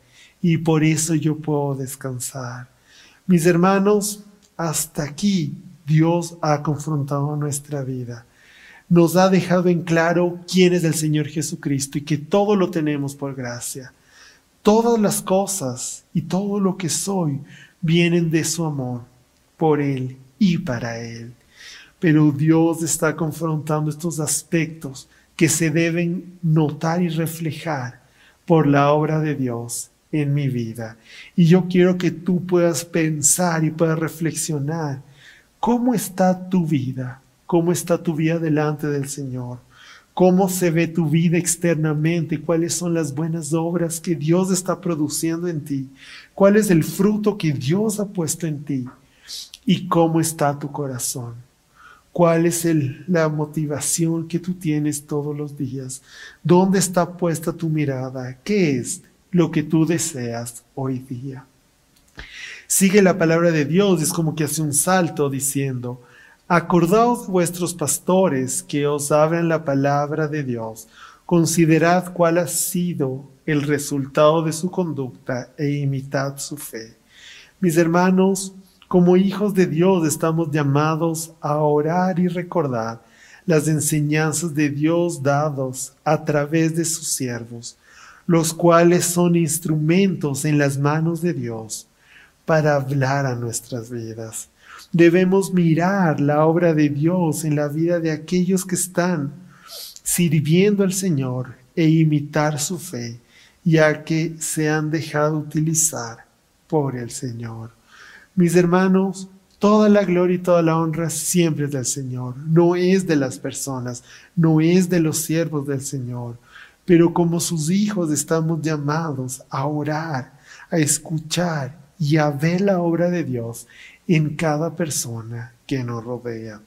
y 0.42 0.58
por 0.58 0.84
eso 0.84 1.16
yo 1.16 1.38
puedo 1.38 1.76
descansar. 1.76 2.68
Mis 3.28 3.46
hermanos, 3.46 4.26
hasta 4.58 5.04
aquí 5.04 5.56
Dios 5.92 6.38
ha 6.42 6.64
confrontado 6.64 7.36
nuestra 7.36 7.84
vida 7.84 8.26
nos 8.92 9.16
ha 9.16 9.30
dejado 9.30 9.70
en 9.70 9.84
claro 9.84 10.42
quién 10.52 10.74
es 10.74 10.84
el 10.84 10.94
Señor 10.94 11.28
Jesucristo 11.28 11.98
y 11.98 12.02
que 12.02 12.18
todo 12.18 12.58
lo 12.58 12.70
tenemos 12.72 13.16
por 13.16 13.34
gracia. 13.34 13.94
Todas 14.62 15.00
las 15.00 15.22
cosas 15.22 16.04
y 16.14 16.24
todo 16.24 16.60
lo 16.60 16.76
que 16.76 16.90
soy 16.90 17.40
vienen 17.80 18.30
de 18.30 18.44
su 18.44 18.66
amor 18.66 19.04
por 19.56 19.80
Él 19.80 20.18
y 20.38 20.58
para 20.58 21.00
Él. 21.00 21.32
Pero 22.02 22.34
Dios 22.34 22.84
está 22.84 23.16
confrontando 23.16 23.90
estos 23.90 24.20
aspectos 24.20 25.08
que 25.38 25.48
se 25.48 25.72
deben 25.72 26.38
notar 26.42 27.02
y 27.02 27.08
reflejar 27.08 28.02
por 28.46 28.68
la 28.68 28.92
obra 28.92 29.22
de 29.22 29.36
Dios 29.36 29.90
en 30.12 30.34
mi 30.34 30.50
vida. 30.50 30.98
Y 31.34 31.46
yo 31.46 31.70
quiero 31.70 31.98
que 31.98 32.12
tú 32.12 32.46
puedas 32.46 32.84
pensar 32.84 33.64
y 33.64 33.72
puedas 33.72 33.98
reflexionar 33.98 35.02
cómo 35.62 35.94
está 35.94 36.50
tu 36.50 36.68
vida 36.68 37.22
cómo 37.52 37.74
está 37.74 38.02
tu 38.02 38.16
vida 38.16 38.40
delante 38.40 38.88
del 38.88 39.10
Señor, 39.10 39.60
cómo 40.14 40.48
se 40.48 40.72
ve 40.72 40.88
tu 40.88 41.10
vida 41.10 41.38
externamente, 41.38 42.40
cuáles 42.40 42.74
son 42.74 42.94
las 42.94 43.14
buenas 43.14 43.52
obras 43.52 44.00
que 44.00 44.16
Dios 44.16 44.52
está 44.52 44.80
produciendo 44.80 45.50
en 45.50 45.60
ti, 45.60 45.90
cuál 46.34 46.56
es 46.56 46.72
el 46.72 46.82
fruto 46.82 47.38
que 47.38 47.52
Dios 47.52 48.00
ha 48.00 48.06
puesto 48.06 48.48
en 48.48 48.64
ti 48.64 48.86
y 49.66 49.86
cómo 49.90 50.22
está 50.22 50.58
tu 50.58 50.72
corazón. 50.72 51.34
¿Cuál 52.14 52.46
es 52.46 52.66
la 53.06 53.28
motivación 53.28 54.30
que 54.30 54.40
tú 54.40 54.54
tienes 54.54 55.06
todos 55.06 55.36
los 55.36 55.58
días? 55.58 56.02
¿Dónde 56.42 56.80
está 56.80 57.18
puesta 57.18 57.52
tu 57.52 57.68
mirada? 57.68 58.38
¿Qué 58.46 58.78
es 58.78 59.02
lo 59.30 59.52
que 59.52 59.64
tú 59.64 59.86
deseas 59.86 60.64
hoy 60.74 61.00
día? 61.00 61.46
Sigue 62.74 63.02
la 63.02 63.18
palabra 63.18 63.52
de 63.52 63.66
Dios, 63.66 64.02
es 64.02 64.14
como 64.14 64.34
que 64.34 64.46
hace 64.46 64.62
un 64.62 64.74
salto 64.74 65.30
diciendo, 65.30 66.02
Acordaos 66.48 67.28
vuestros 67.28 67.74
pastores 67.74 68.64
que 68.64 68.88
os 68.88 69.12
hablan 69.12 69.50
la 69.50 69.66
palabra 69.66 70.30
de 70.30 70.42
Dios. 70.44 70.88
Considerad 71.26 72.14
cuál 72.14 72.38
ha 72.38 72.48
sido 72.48 73.26
el 73.46 73.64
resultado 73.64 74.42
de 74.42 74.54
su 74.54 74.72
conducta 74.72 75.50
e 75.58 75.70
imitad 75.70 76.38
su 76.38 76.56
fe. 76.56 76.96
Mis 77.60 77.76
hermanos, 77.76 78.54
como 78.88 79.18
hijos 79.18 79.54
de 79.54 79.66
Dios 79.68 80.08
estamos 80.08 80.50
llamados 80.50 81.34
a 81.42 81.58
orar 81.58 82.20
y 82.20 82.30
recordar 82.30 83.04
las 83.46 83.68
enseñanzas 83.68 84.56
de 84.56 84.70
Dios 84.70 85.22
dados 85.22 85.92
a 86.06 86.24
través 86.24 86.74
de 86.78 86.86
sus 86.86 87.10
siervos, 87.10 87.76
los 88.26 88.54
cuales 88.54 89.04
son 89.04 89.36
instrumentos 89.36 90.46
en 90.46 90.58
las 90.58 90.78
manos 90.78 91.22
de 91.22 91.34
Dios 91.34 91.90
para 92.46 92.76
hablar 92.76 93.26
a 93.26 93.36
nuestras 93.36 93.90
vidas. 93.90 94.50
Debemos 94.92 95.54
mirar 95.54 96.20
la 96.20 96.46
obra 96.46 96.74
de 96.74 96.90
Dios 96.90 97.46
en 97.46 97.56
la 97.56 97.68
vida 97.68 98.00
de 98.00 98.12
aquellos 98.12 98.66
que 98.66 98.76
están 98.76 99.34
sirviendo 100.04 100.84
al 100.84 100.94
Señor 100.94 101.56
e 101.76 101.88
imitar 101.88 102.60
su 102.60 102.78
fe, 102.78 103.20
ya 103.64 104.04
que 104.04 104.36
se 104.40 104.70
han 104.70 104.92
dejado 104.92 105.38
utilizar 105.38 106.26
por 106.68 106.98
el 106.98 107.12
Señor. 107.12 107.72
Mis 108.36 108.56
hermanos, 108.56 109.30
toda 109.60 109.88
la 109.90 110.04
gloria 110.04 110.36
y 110.36 110.40
toda 110.40 110.62
la 110.62 110.78
honra 110.78 111.10
siempre 111.10 111.66
es 111.66 111.72
del 111.72 111.86
Señor, 111.86 112.36
no 112.38 112.76
es 112.76 113.08
de 113.08 113.16
las 113.16 113.38
personas, 113.40 114.04
no 114.36 114.60
es 114.60 114.90
de 114.90 115.00
los 115.00 115.20
siervos 115.20 115.68
del 115.68 115.82
Señor, 115.82 116.38
pero 116.84 117.14
como 117.14 117.40
sus 117.40 117.70
hijos 117.70 118.12
estamos 118.12 118.62
llamados 118.62 119.44
a 119.50 119.66
orar, 119.68 120.34
a 120.70 120.78
escuchar 120.78 121.81
y 122.02 122.18
a 122.18 122.32
ver 122.32 122.62
la 122.62 122.82
obra 122.82 123.12
de 123.12 123.24
Dios 123.24 123.68
en 124.08 124.36
cada 124.36 124.76
persona 124.76 125.54
que 125.68 125.84
nos 125.84 126.04
rodea. 126.04 126.60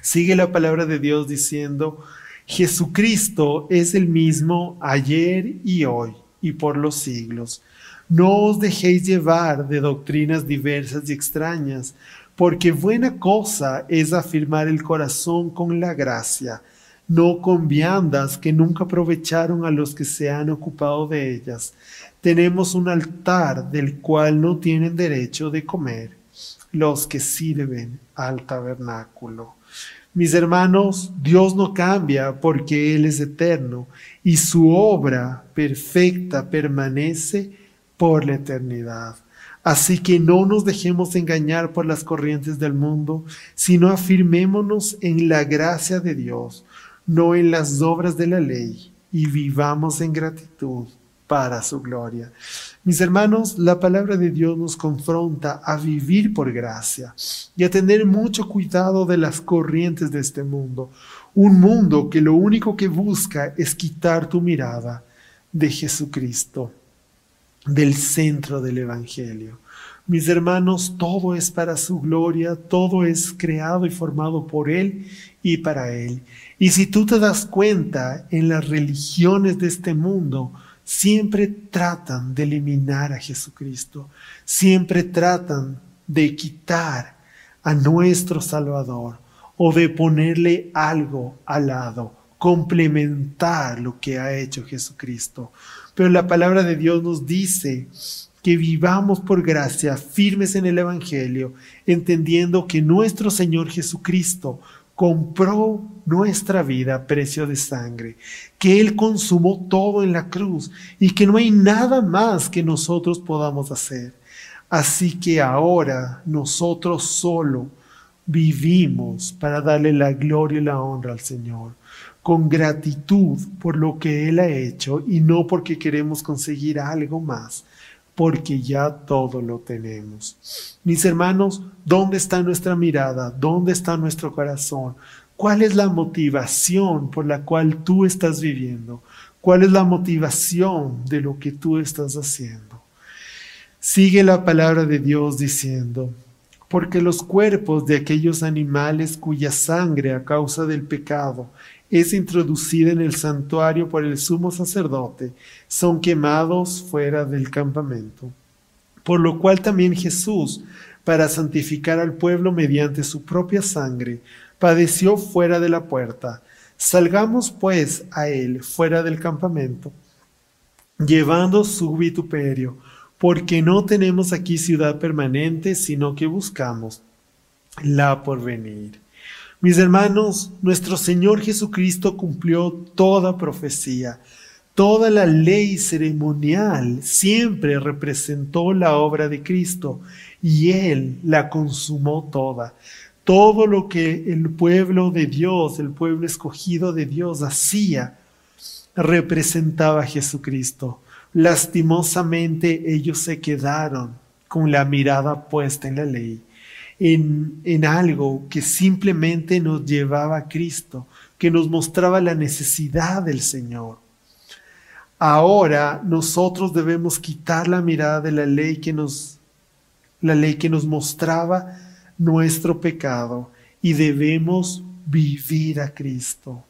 Sigue 0.00 0.36
la 0.36 0.52
palabra 0.52 0.86
de 0.86 1.00
Dios 1.00 1.26
diciendo, 1.26 2.04
Jesucristo 2.46 3.66
es 3.68 3.96
el 3.96 4.06
mismo 4.06 4.78
ayer 4.80 5.56
y 5.64 5.84
hoy 5.86 6.14
y 6.40 6.52
por 6.52 6.76
los 6.76 6.94
siglos. 6.94 7.62
No 8.08 8.32
os 8.32 8.60
dejéis 8.60 9.04
llevar 9.04 9.66
de 9.66 9.80
doctrinas 9.80 10.46
diversas 10.46 11.10
y 11.10 11.12
extrañas, 11.12 11.96
porque 12.36 12.70
buena 12.70 13.18
cosa 13.18 13.86
es 13.88 14.12
afirmar 14.12 14.68
el 14.68 14.84
corazón 14.84 15.50
con 15.50 15.80
la 15.80 15.94
gracia, 15.94 16.62
no 17.08 17.40
con 17.40 17.66
viandas 17.66 18.38
que 18.38 18.52
nunca 18.52 18.84
aprovecharon 18.84 19.64
a 19.64 19.70
los 19.70 19.94
que 19.94 20.04
se 20.04 20.30
han 20.30 20.50
ocupado 20.50 21.08
de 21.08 21.34
ellas. 21.34 21.72
Tenemos 22.20 22.74
un 22.74 22.88
altar 22.88 23.70
del 23.70 24.00
cual 24.00 24.40
no 24.40 24.58
tienen 24.58 24.94
derecho 24.94 25.50
de 25.50 25.64
comer 25.64 26.16
los 26.70 27.06
que 27.06 27.18
sirven 27.18 27.98
al 28.14 28.42
tabernáculo. 28.42 29.54
Mis 30.14 30.34
hermanos, 30.34 31.12
Dios 31.22 31.54
no 31.54 31.72
cambia 31.72 32.40
porque 32.40 32.94
Él 32.94 33.04
es 33.04 33.20
eterno 33.20 33.86
y 34.22 34.36
su 34.36 34.70
obra 34.70 35.44
perfecta 35.54 36.50
permanece 36.50 37.52
por 37.96 38.26
la 38.26 38.34
eternidad. 38.34 39.16
Así 39.62 39.98
que 39.98 40.18
no 40.18 40.46
nos 40.46 40.64
dejemos 40.64 41.14
engañar 41.14 41.72
por 41.72 41.84
las 41.84 42.02
corrientes 42.02 42.58
del 42.58 42.72
mundo, 42.72 43.24
sino 43.54 43.88
afirmémonos 43.88 44.96
en 45.02 45.28
la 45.28 45.44
gracia 45.44 46.00
de 46.00 46.14
Dios, 46.14 46.64
no 47.08 47.34
en 47.34 47.50
las 47.50 47.82
obras 47.82 48.16
de 48.16 48.28
la 48.28 48.38
ley, 48.38 48.92
y 49.10 49.26
vivamos 49.26 50.00
en 50.00 50.12
gratitud 50.12 50.86
para 51.26 51.62
su 51.62 51.80
gloria. 51.80 52.30
Mis 52.84 53.00
hermanos, 53.00 53.58
la 53.58 53.80
palabra 53.80 54.16
de 54.16 54.30
Dios 54.30 54.56
nos 54.56 54.76
confronta 54.76 55.60
a 55.64 55.76
vivir 55.76 56.32
por 56.32 56.52
gracia 56.52 57.14
y 57.56 57.64
a 57.64 57.70
tener 57.70 58.06
mucho 58.06 58.48
cuidado 58.48 59.04
de 59.04 59.16
las 59.16 59.40
corrientes 59.40 60.10
de 60.10 60.20
este 60.20 60.42
mundo. 60.42 60.90
Un 61.34 61.60
mundo 61.60 62.08
que 62.08 62.20
lo 62.20 62.34
único 62.34 62.76
que 62.76 62.88
busca 62.88 63.54
es 63.56 63.74
quitar 63.74 64.28
tu 64.28 64.40
mirada 64.40 65.02
de 65.50 65.70
Jesucristo, 65.70 66.72
del 67.66 67.94
centro 67.94 68.60
del 68.60 68.78
Evangelio. 68.78 69.58
Mis 70.08 70.26
hermanos, 70.26 70.94
todo 70.96 71.34
es 71.34 71.50
para 71.50 71.76
su 71.76 72.00
gloria, 72.00 72.56
todo 72.56 73.04
es 73.04 73.30
creado 73.36 73.84
y 73.84 73.90
formado 73.90 74.46
por 74.46 74.70
Él 74.70 75.06
y 75.42 75.58
para 75.58 75.92
Él. 75.92 76.22
Y 76.58 76.70
si 76.70 76.86
tú 76.86 77.04
te 77.04 77.18
das 77.18 77.44
cuenta 77.44 78.26
en 78.30 78.48
las 78.48 78.66
religiones 78.68 79.58
de 79.58 79.66
este 79.66 79.92
mundo, 79.92 80.50
siempre 80.82 81.46
tratan 81.46 82.34
de 82.34 82.44
eliminar 82.44 83.12
a 83.12 83.18
Jesucristo, 83.18 84.08
siempre 84.46 85.02
tratan 85.02 85.78
de 86.06 86.34
quitar 86.34 87.18
a 87.62 87.74
nuestro 87.74 88.40
Salvador 88.40 89.18
o 89.58 89.74
de 89.74 89.90
ponerle 89.90 90.70
algo 90.72 91.38
al 91.44 91.66
lado, 91.66 92.14
complementar 92.38 93.78
lo 93.78 94.00
que 94.00 94.18
ha 94.18 94.34
hecho 94.34 94.64
Jesucristo. 94.64 95.52
Pero 95.94 96.08
la 96.08 96.26
palabra 96.26 96.62
de 96.62 96.76
Dios 96.76 97.02
nos 97.02 97.26
dice 97.26 97.88
que 98.42 98.56
vivamos 98.56 99.20
por 99.20 99.42
gracia, 99.42 99.96
firmes 99.96 100.54
en 100.54 100.66
el 100.66 100.78
Evangelio, 100.78 101.54
entendiendo 101.86 102.66
que 102.66 102.80
nuestro 102.80 103.30
Señor 103.30 103.68
Jesucristo 103.68 104.60
compró 104.94 105.80
nuestra 106.06 106.62
vida 106.62 106.96
a 106.96 107.06
precio 107.06 107.46
de 107.46 107.54
sangre, 107.54 108.16
que 108.58 108.80
Él 108.80 108.96
consumó 108.96 109.64
todo 109.68 110.02
en 110.02 110.12
la 110.12 110.28
cruz 110.28 110.70
y 110.98 111.14
que 111.14 111.26
no 111.26 111.36
hay 111.36 111.50
nada 111.50 112.00
más 112.02 112.48
que 112.48 112.62
nosotros 112.62 113.20
podamos 113.20 113.70
hacer. 113.70 114.12
Así 114.68 115.18
que 115.18 115.40
ahora 115.40 116.22
nosotros 116.26 117.04
solo 117.04 117.68
vivimos 118.26 119.32
para 119.32 119.60
darle 119.60 119.92
la 119.92 120.12
gloria 120.12 120.60
y 120.60 120.64
la 120.64 120.80
honra 120.80 121.12
al 121.12 121.20
Señor, 121.20 121.72
con 122.22 122.48
gratitud 122.48 123.38
por 123.58 123.76
lo 123.76 123.98
que 123.98 124.28
Él 124.28 124.38
ha 124.38 124.48
hecho 124.48 125.02
y 125.06 125.20
no 125.20 125.46
porque 125.46 125.78
queremos 125.78 126.22
conseguir 126.22 126.78
algo 126.78 127.20
más, 127.20 127.64
porque 128.18 128.60
ya 128.60 128.90
todo 128.90 129.40
lo 129.40 129.60
tenemos. 129.60 130.76
Mis 130.82 131.04
hermanos, 131.04 131.62
¿dónde 131.84 132.16
está 132.16 132.42
nuestra 132.42 132.74
mirada? 132.74 133.30
¿Dónde 133.30 133.70
está 133.70 133.96
nuestro 133.96 134.34
corazón? 134.34 134.96
¿Cuál 135.36 135.62
es 135.62 135.76
la 135.76 135.88
motivación 135.88 137.12
por 137.12 137.26
la 137.26 137.42
cual 137.42 137.84
tú 137.84 138.04
estás 138.04 138.40
viviendo? 138.40 139.04
¿Cuál 139.40 139.62
es 139.62 139.70
la 139.70 139.84
motivación 139.84 141.04
de 141.04 141.20
lo 141.20 141.38
que 141.38 141.52
tú 141.52 141.78
estás 141.78 142.16
haciendo? 142.16 142.82
Sigue 143.78 144.24
la 144.24 144.44
palabra 144.44 144.84
de 144.84 144.98
Dios 144.98 145.38
diciendo, 145.38 146.12
porque 146.66 147.00
los 147.00 147.22
cuerpos 147.22 147.86
de 147.86 147.98
aquellos 147.98 148.42
animales 148.42 149.16
cuya 149.16 149.52
sangre 149.52 150.12
a 150.12 150.24
causa 150.24 150.66
del 150.66 150.82
pecado 150.82 151.50
es 151.90 152.12
introducida 152.12 152.92
en 152.92 153.00
el 153.00 153.14
santuario 153.14 153.88
por 153.88 154.04
el 154.04 154.18
sumo 154.18 154.50
sacerdote, 154.50 155.32
son 155.66 156.00
quemados 156.00 156.82
fuera 156.82 157.24
del 157.24 157.50
campamento. 157.50 158.30
Por 159.02 159.20
lo 159.20 159.38
cual 159.38 159.60
también 159.60 159.94
Jesús, 159.94 160.62
para 161.04 161.28
santificar 161.28 161.98
al 161.98 162.12
pueblo 162.12 162.52
mediante 162.52 163.02
su 163.02 163.22
propia 163.22 163.62
sangre, 163.62 164.20
padeció 164.58 165.16
fuera 165.16 165.60
de 165.60 165.70
la 165.70 165.84
puerta. 165.84 166.42
Salgamos 166.76 167.50
pues 167.50 168.04
a 168.10 168.28
él 168.28 168.62
fuera 168.62 169.02
del 169.02 169.18
campamento, 169.18 169.92
llevando 170.98 171.64
su 171.64 171.96
vituperio, 171.96 172.76
porque 173.16 173.62
no 173.62 173.84
tenemos 173.84 174.32
aquí 174.32 174.58
ciudad 174.58 174.98
permanente, 174.98 175.74
sino 175.74 176.14
que 176.14 176.26
buscamos 176.26 177.02
la 177.82 178.22
porvenir. 178.22 179.00
Mis 179.60 179.76
hermanos, 179.76 180.52
nuestro 180.62 180.96
Señor 180.96 181.40
Jesucristo 181.40 182.16
cumplió 182.16 182.70
toda 182.94 183.36
profecía. 183.36 184.20
Toda 184.72 185.10
la 185.10 185.26
ley 185.26 185.78
ceremonial 185.78 187.02
siempre 187.02 187.80
representó 187.80 188.72
la 188.72 188.96
obra 188.96 189.28
de 189.28 189.42
Cristo 189.42 190.00
y 190.40 190.70
Él 190.70 191.18
la 191.24 191.48
consumó 191.48 192.28
toda. 192.30 192.72
Todo 193.24 193.66
lo 193.66 193.88
que 193.88 194.32
el 194.32 194.48
pueblo 194.48 195.10
de 195.10 195.26
Dios, 195.26 195.80
el 195.80 195.90
pueblo 195.90 196.24
escogido 196.24 196.92
de 196.92 197.06
Dios 197.06 197.42
hacía, 197.42 198.16
representaba 198.94 200.02
a 200.02 200.06
Jesucristo. 200.06 201.00
Lastimosamente 201.32 202.94
ellos 202.94 203.18
se 203.18 203.40
quedaron 203.40 204.12
con 204.46 204.70
la 204.70 204.84
mirada 204.84 205.48
puesta 205.48 205.88
en 205.88 205.96
la 205.96 206.04
ley 206.04 206.42
en, 207.00 207.84
algo 207.84 208.46
que 208.48 208.60
simplemente 208.60 209.60
nos 209.60 209.84
llevaba 209.84 210.36
a 210.36 210.48
Cristo, 210.48 211.06
que 211.38 211.50
nos 211.50 211.68
mostraba 211.68 212.20
la 212.20 212.34
necesidad 212.34 213.22
del 213.22 213.40
Señor. 213.40 213.98
Ahora 215.18 216.00
nosotros 216.04 216.72
debemos 216.72 217.18
quitar 217.18 217.68
la 217.68 217.80
mirada 217.80 218.20
de 218.20 218.32
la 218.32 218.46
ley 218.46 218.76
que 218.76 218.92
nos, 218.92 219.38
la 220.20 220.34
ley 220.34 220.54
que 220.54 220.68
nos 220.68 220.84
mostraba 220.84 221.76
nuestro 222.16 222.80
pecado 222.80 223.50
y 223.80 223.92
debemos 223.92 224.82
vivir 225.06 225.80
a 225.80 225.94
Cristo, 225.94 226.62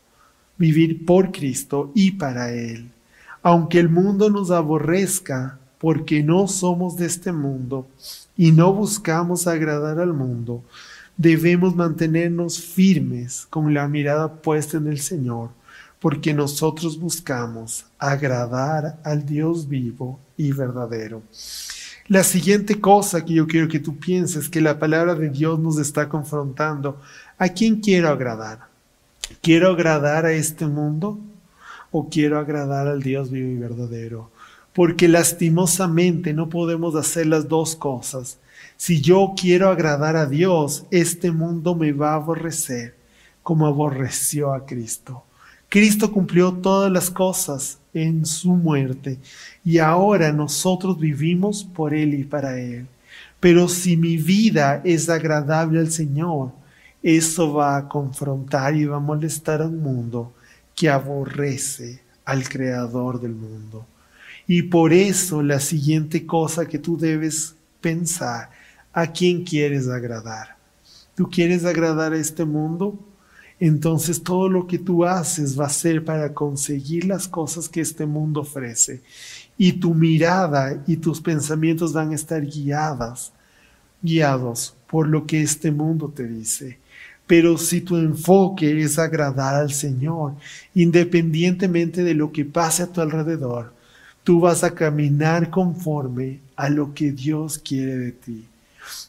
vivir 0.56 1.04
por 1.04 1.32
Cristo 1.32 1.90
y 1.94 2.12
para 2.12 2.52
Él. 2.52 2.90
Aunque 3.42 3.80
el 3.80 3.88
mundo 3.88 4.30
nos 4.30 4.50
aborrezca 4.50 5.58
porque 5.78 6.22
no 6.22 6.48
somos 6.48 6.96
de 6.96 7.06
este 7.06 7.32
mundo, 7.32 7.86
y 8.38 8.52
no 8.52 8.72
buscamos 8.72 9.48
agradar 9.48 9.98
al 9.98 10.14
mundo, 10.14 10.62
debemos 11.16 11.74
mantenernos 11.74 12.62
firmes 12.62 13.48
con 13.50 13.74
la 13.74 13.88
mirada 13.88 14.32
puesta 14.32 14.76
en 14.76 14.86
el 14.86 15.00
Señor, 15.00 15.50
porque 15.98 16.32
nosotros 16.32 16.98
buscamos 17.00 17.84
agradar 17.98 19.00
al 19.02 19.26
Dios 19.26 19.68
vivo 19.68 20.20
y 20.36 20.52
verdadero. 20.52 21.20
La 22.06 22.22
siguiente 22.22 22.80
cosa 22.80 23.24
que 23.24 23.34
yo 23.34 23.46
quiero 23.48 23.66
que 23.66 23.80
tú 23.80 23.98
pienses 23.98 24.48
que 24.48 24.60
la 24.60 24.78
palabra 24.78 25.16
de 25.16 25.30
Dios 25.30 25.58
nos 25.58 25.76
está 25.78 26.08
confrontando, 26.08 27.00
¿a 27.38 27.48
quién 27.48 27.80
quiero 27.80 28.08
agradar? 28.08 28.68
¿Quiero 29.42 29.72
agradar 29.72 30.26
a 30.26 30.32
este 30.32 30.64
mundo 30.64 31.18
o 31.90 32.08
quiero 32.08 32.38
agradar 32.38 32.86
al 32.86 33.02
Dios 33.02 33.32
vivo 33.32 33.50
y 33.50 33.56
verdadero? 33.56 34.30
Porque 34.78 35.08
lastimosamente 35.08 36.32
no 36.32 36.48
podemos 36.48 36.94
hacer 36.94 37.26
las 37.26 37.48
dos 37.48 37.74
cosas. 37.74 38.38
Si 38.76 39.00
yo 39.00 39.34
quiero 39.36 39.70
agradar 39.70 40.14
a 40.14 40.24
Dios, 40.24 40.84
este 40.92 41.32
mundo 41.32 41.74
me 41.74 41.90
va 41.90 42.12
a 42.12 42.14
aborrecer 42.14 42.94
como 43.42 43.66
aborreció 43.66 44.52
a 44.52 44.66
Cristo. 44.66 45.24
Cristo 45.68 46.12
cumplió 46.12 46.52
todas 46.52 46.92
las 46.92 47.10
cosas 47.10 47.78
en 47.92 48.24
su 48.24 48.52
muerte 48.52 49.18
y 49.64 49.78
ahora 49.78 50.30
nosotros 50.32 50.96
vivimos 51.00 51.64
por 51.64 51.92
Él 51.92 52.14
y 52.14 52.22
para 52.22 52.60
Él. 52.60 52.86
Pero 53.40 53.66
si 53.66 53.96
mi 53.96 54.16
vida 54.16 54.80
es 54.84 55.08
agradable 55.08 55.80
al 55.80 55.90
Señor, 55.90 56.52
eso 57.02 57.52
va 57.52 57.78
a 57.78 57.88
confrontar 57.88 58.76
y 58.76 58.84
va 58.84 58.98
a 58.98 59.00
molestar 59.00 59.60
a 59.60 59.66
un 59.66 59.82
mundo 59.82 60.34
que 60.76 60.88
aborrece 60.88 62.00
al 62.24 62.48
creador 62.48 63.20
del 63.20 63.32
mundo. 63.32 63.84
Y 64.50 64.62
por 64.62 64.94
eso 64.94 65.42
la 65.42 65.60
siguiente 65.60 66.24
cosa 66.24 66.66
que 66.66 66.78
tú 66.78 66.96
debes 66.96 67.54
pensar, 67.82 68.50
¿a 68.94 69.12
quién 69.12 69.44
quieres 69.44 69.88
agradar? 69.88 70.56
¿Tú 71.14 71.28
quieres 71.28 71.66
agradar 71.66 72.14
a 72.14 72.18
este 72.18 72.46
mundo? 72.46 72.98
Entonces 73.60 74.22
todo 74.22 74.48
lo 74.48 74.66
que 74.66 74.78
tú 74.78 75.04
haces 75.04 75.58
va 75.58 75.66
a 75.66 75.70
ser 75.70 76.02
para 76.02 76.32
conseguir 76.32 77.04
las 77.04 77.28
cosas 77.28 77.68
que 77.68 77.82
este 77.82 78.06
mundo 78.06 78.40
ofrece. 78.40 79.02
Y 79.58 79.72
tu 79.74 79.92
mirada 79.92 80.82
y 80.86 80.96
tus 80.96 81.20
pensamientos 81.20 81.92
van 81.92 82.12
a 82.12 82.14
estar 82.14 82.42
guiadas, 82.42 83.32
guiados 84.00 84.74
por 84.88 85.08
lo 85.08 85.26
que 85.26 85.42
este 85.42 85.70
mundo 85.70 86.10
te 86.14 86.26
dice. 86.26 86.78
Pero 87.26 87.58
si 87.58 87.82
tu 87.82 87.98
enfoque 87.98 88.80
es 88.80 88.98
agradar 88.98 89.56
al 89.56 89.72
Señor, 89.72 90.36
independientemente 90.74 92.02
de 92.02 92.14
lo 92.14 92.32
que 92.32 92.46
pase 92.46 92.84
a 92.84 92.86
tu 92.86 93.02
alrededor, 93.02 93.76
tú 94.28 94.40
vas 94.40 94.62
a 94.62 94.74
caminar 94.74 95.48
conforme 95.48 96.40
a 96.54 96.68
lo 96.68 96.92
que 96.92 97.12
Dios 97.12 97.58
quiere 97.58 97.96
de 97.96 98.12
ti. 98.12 98.44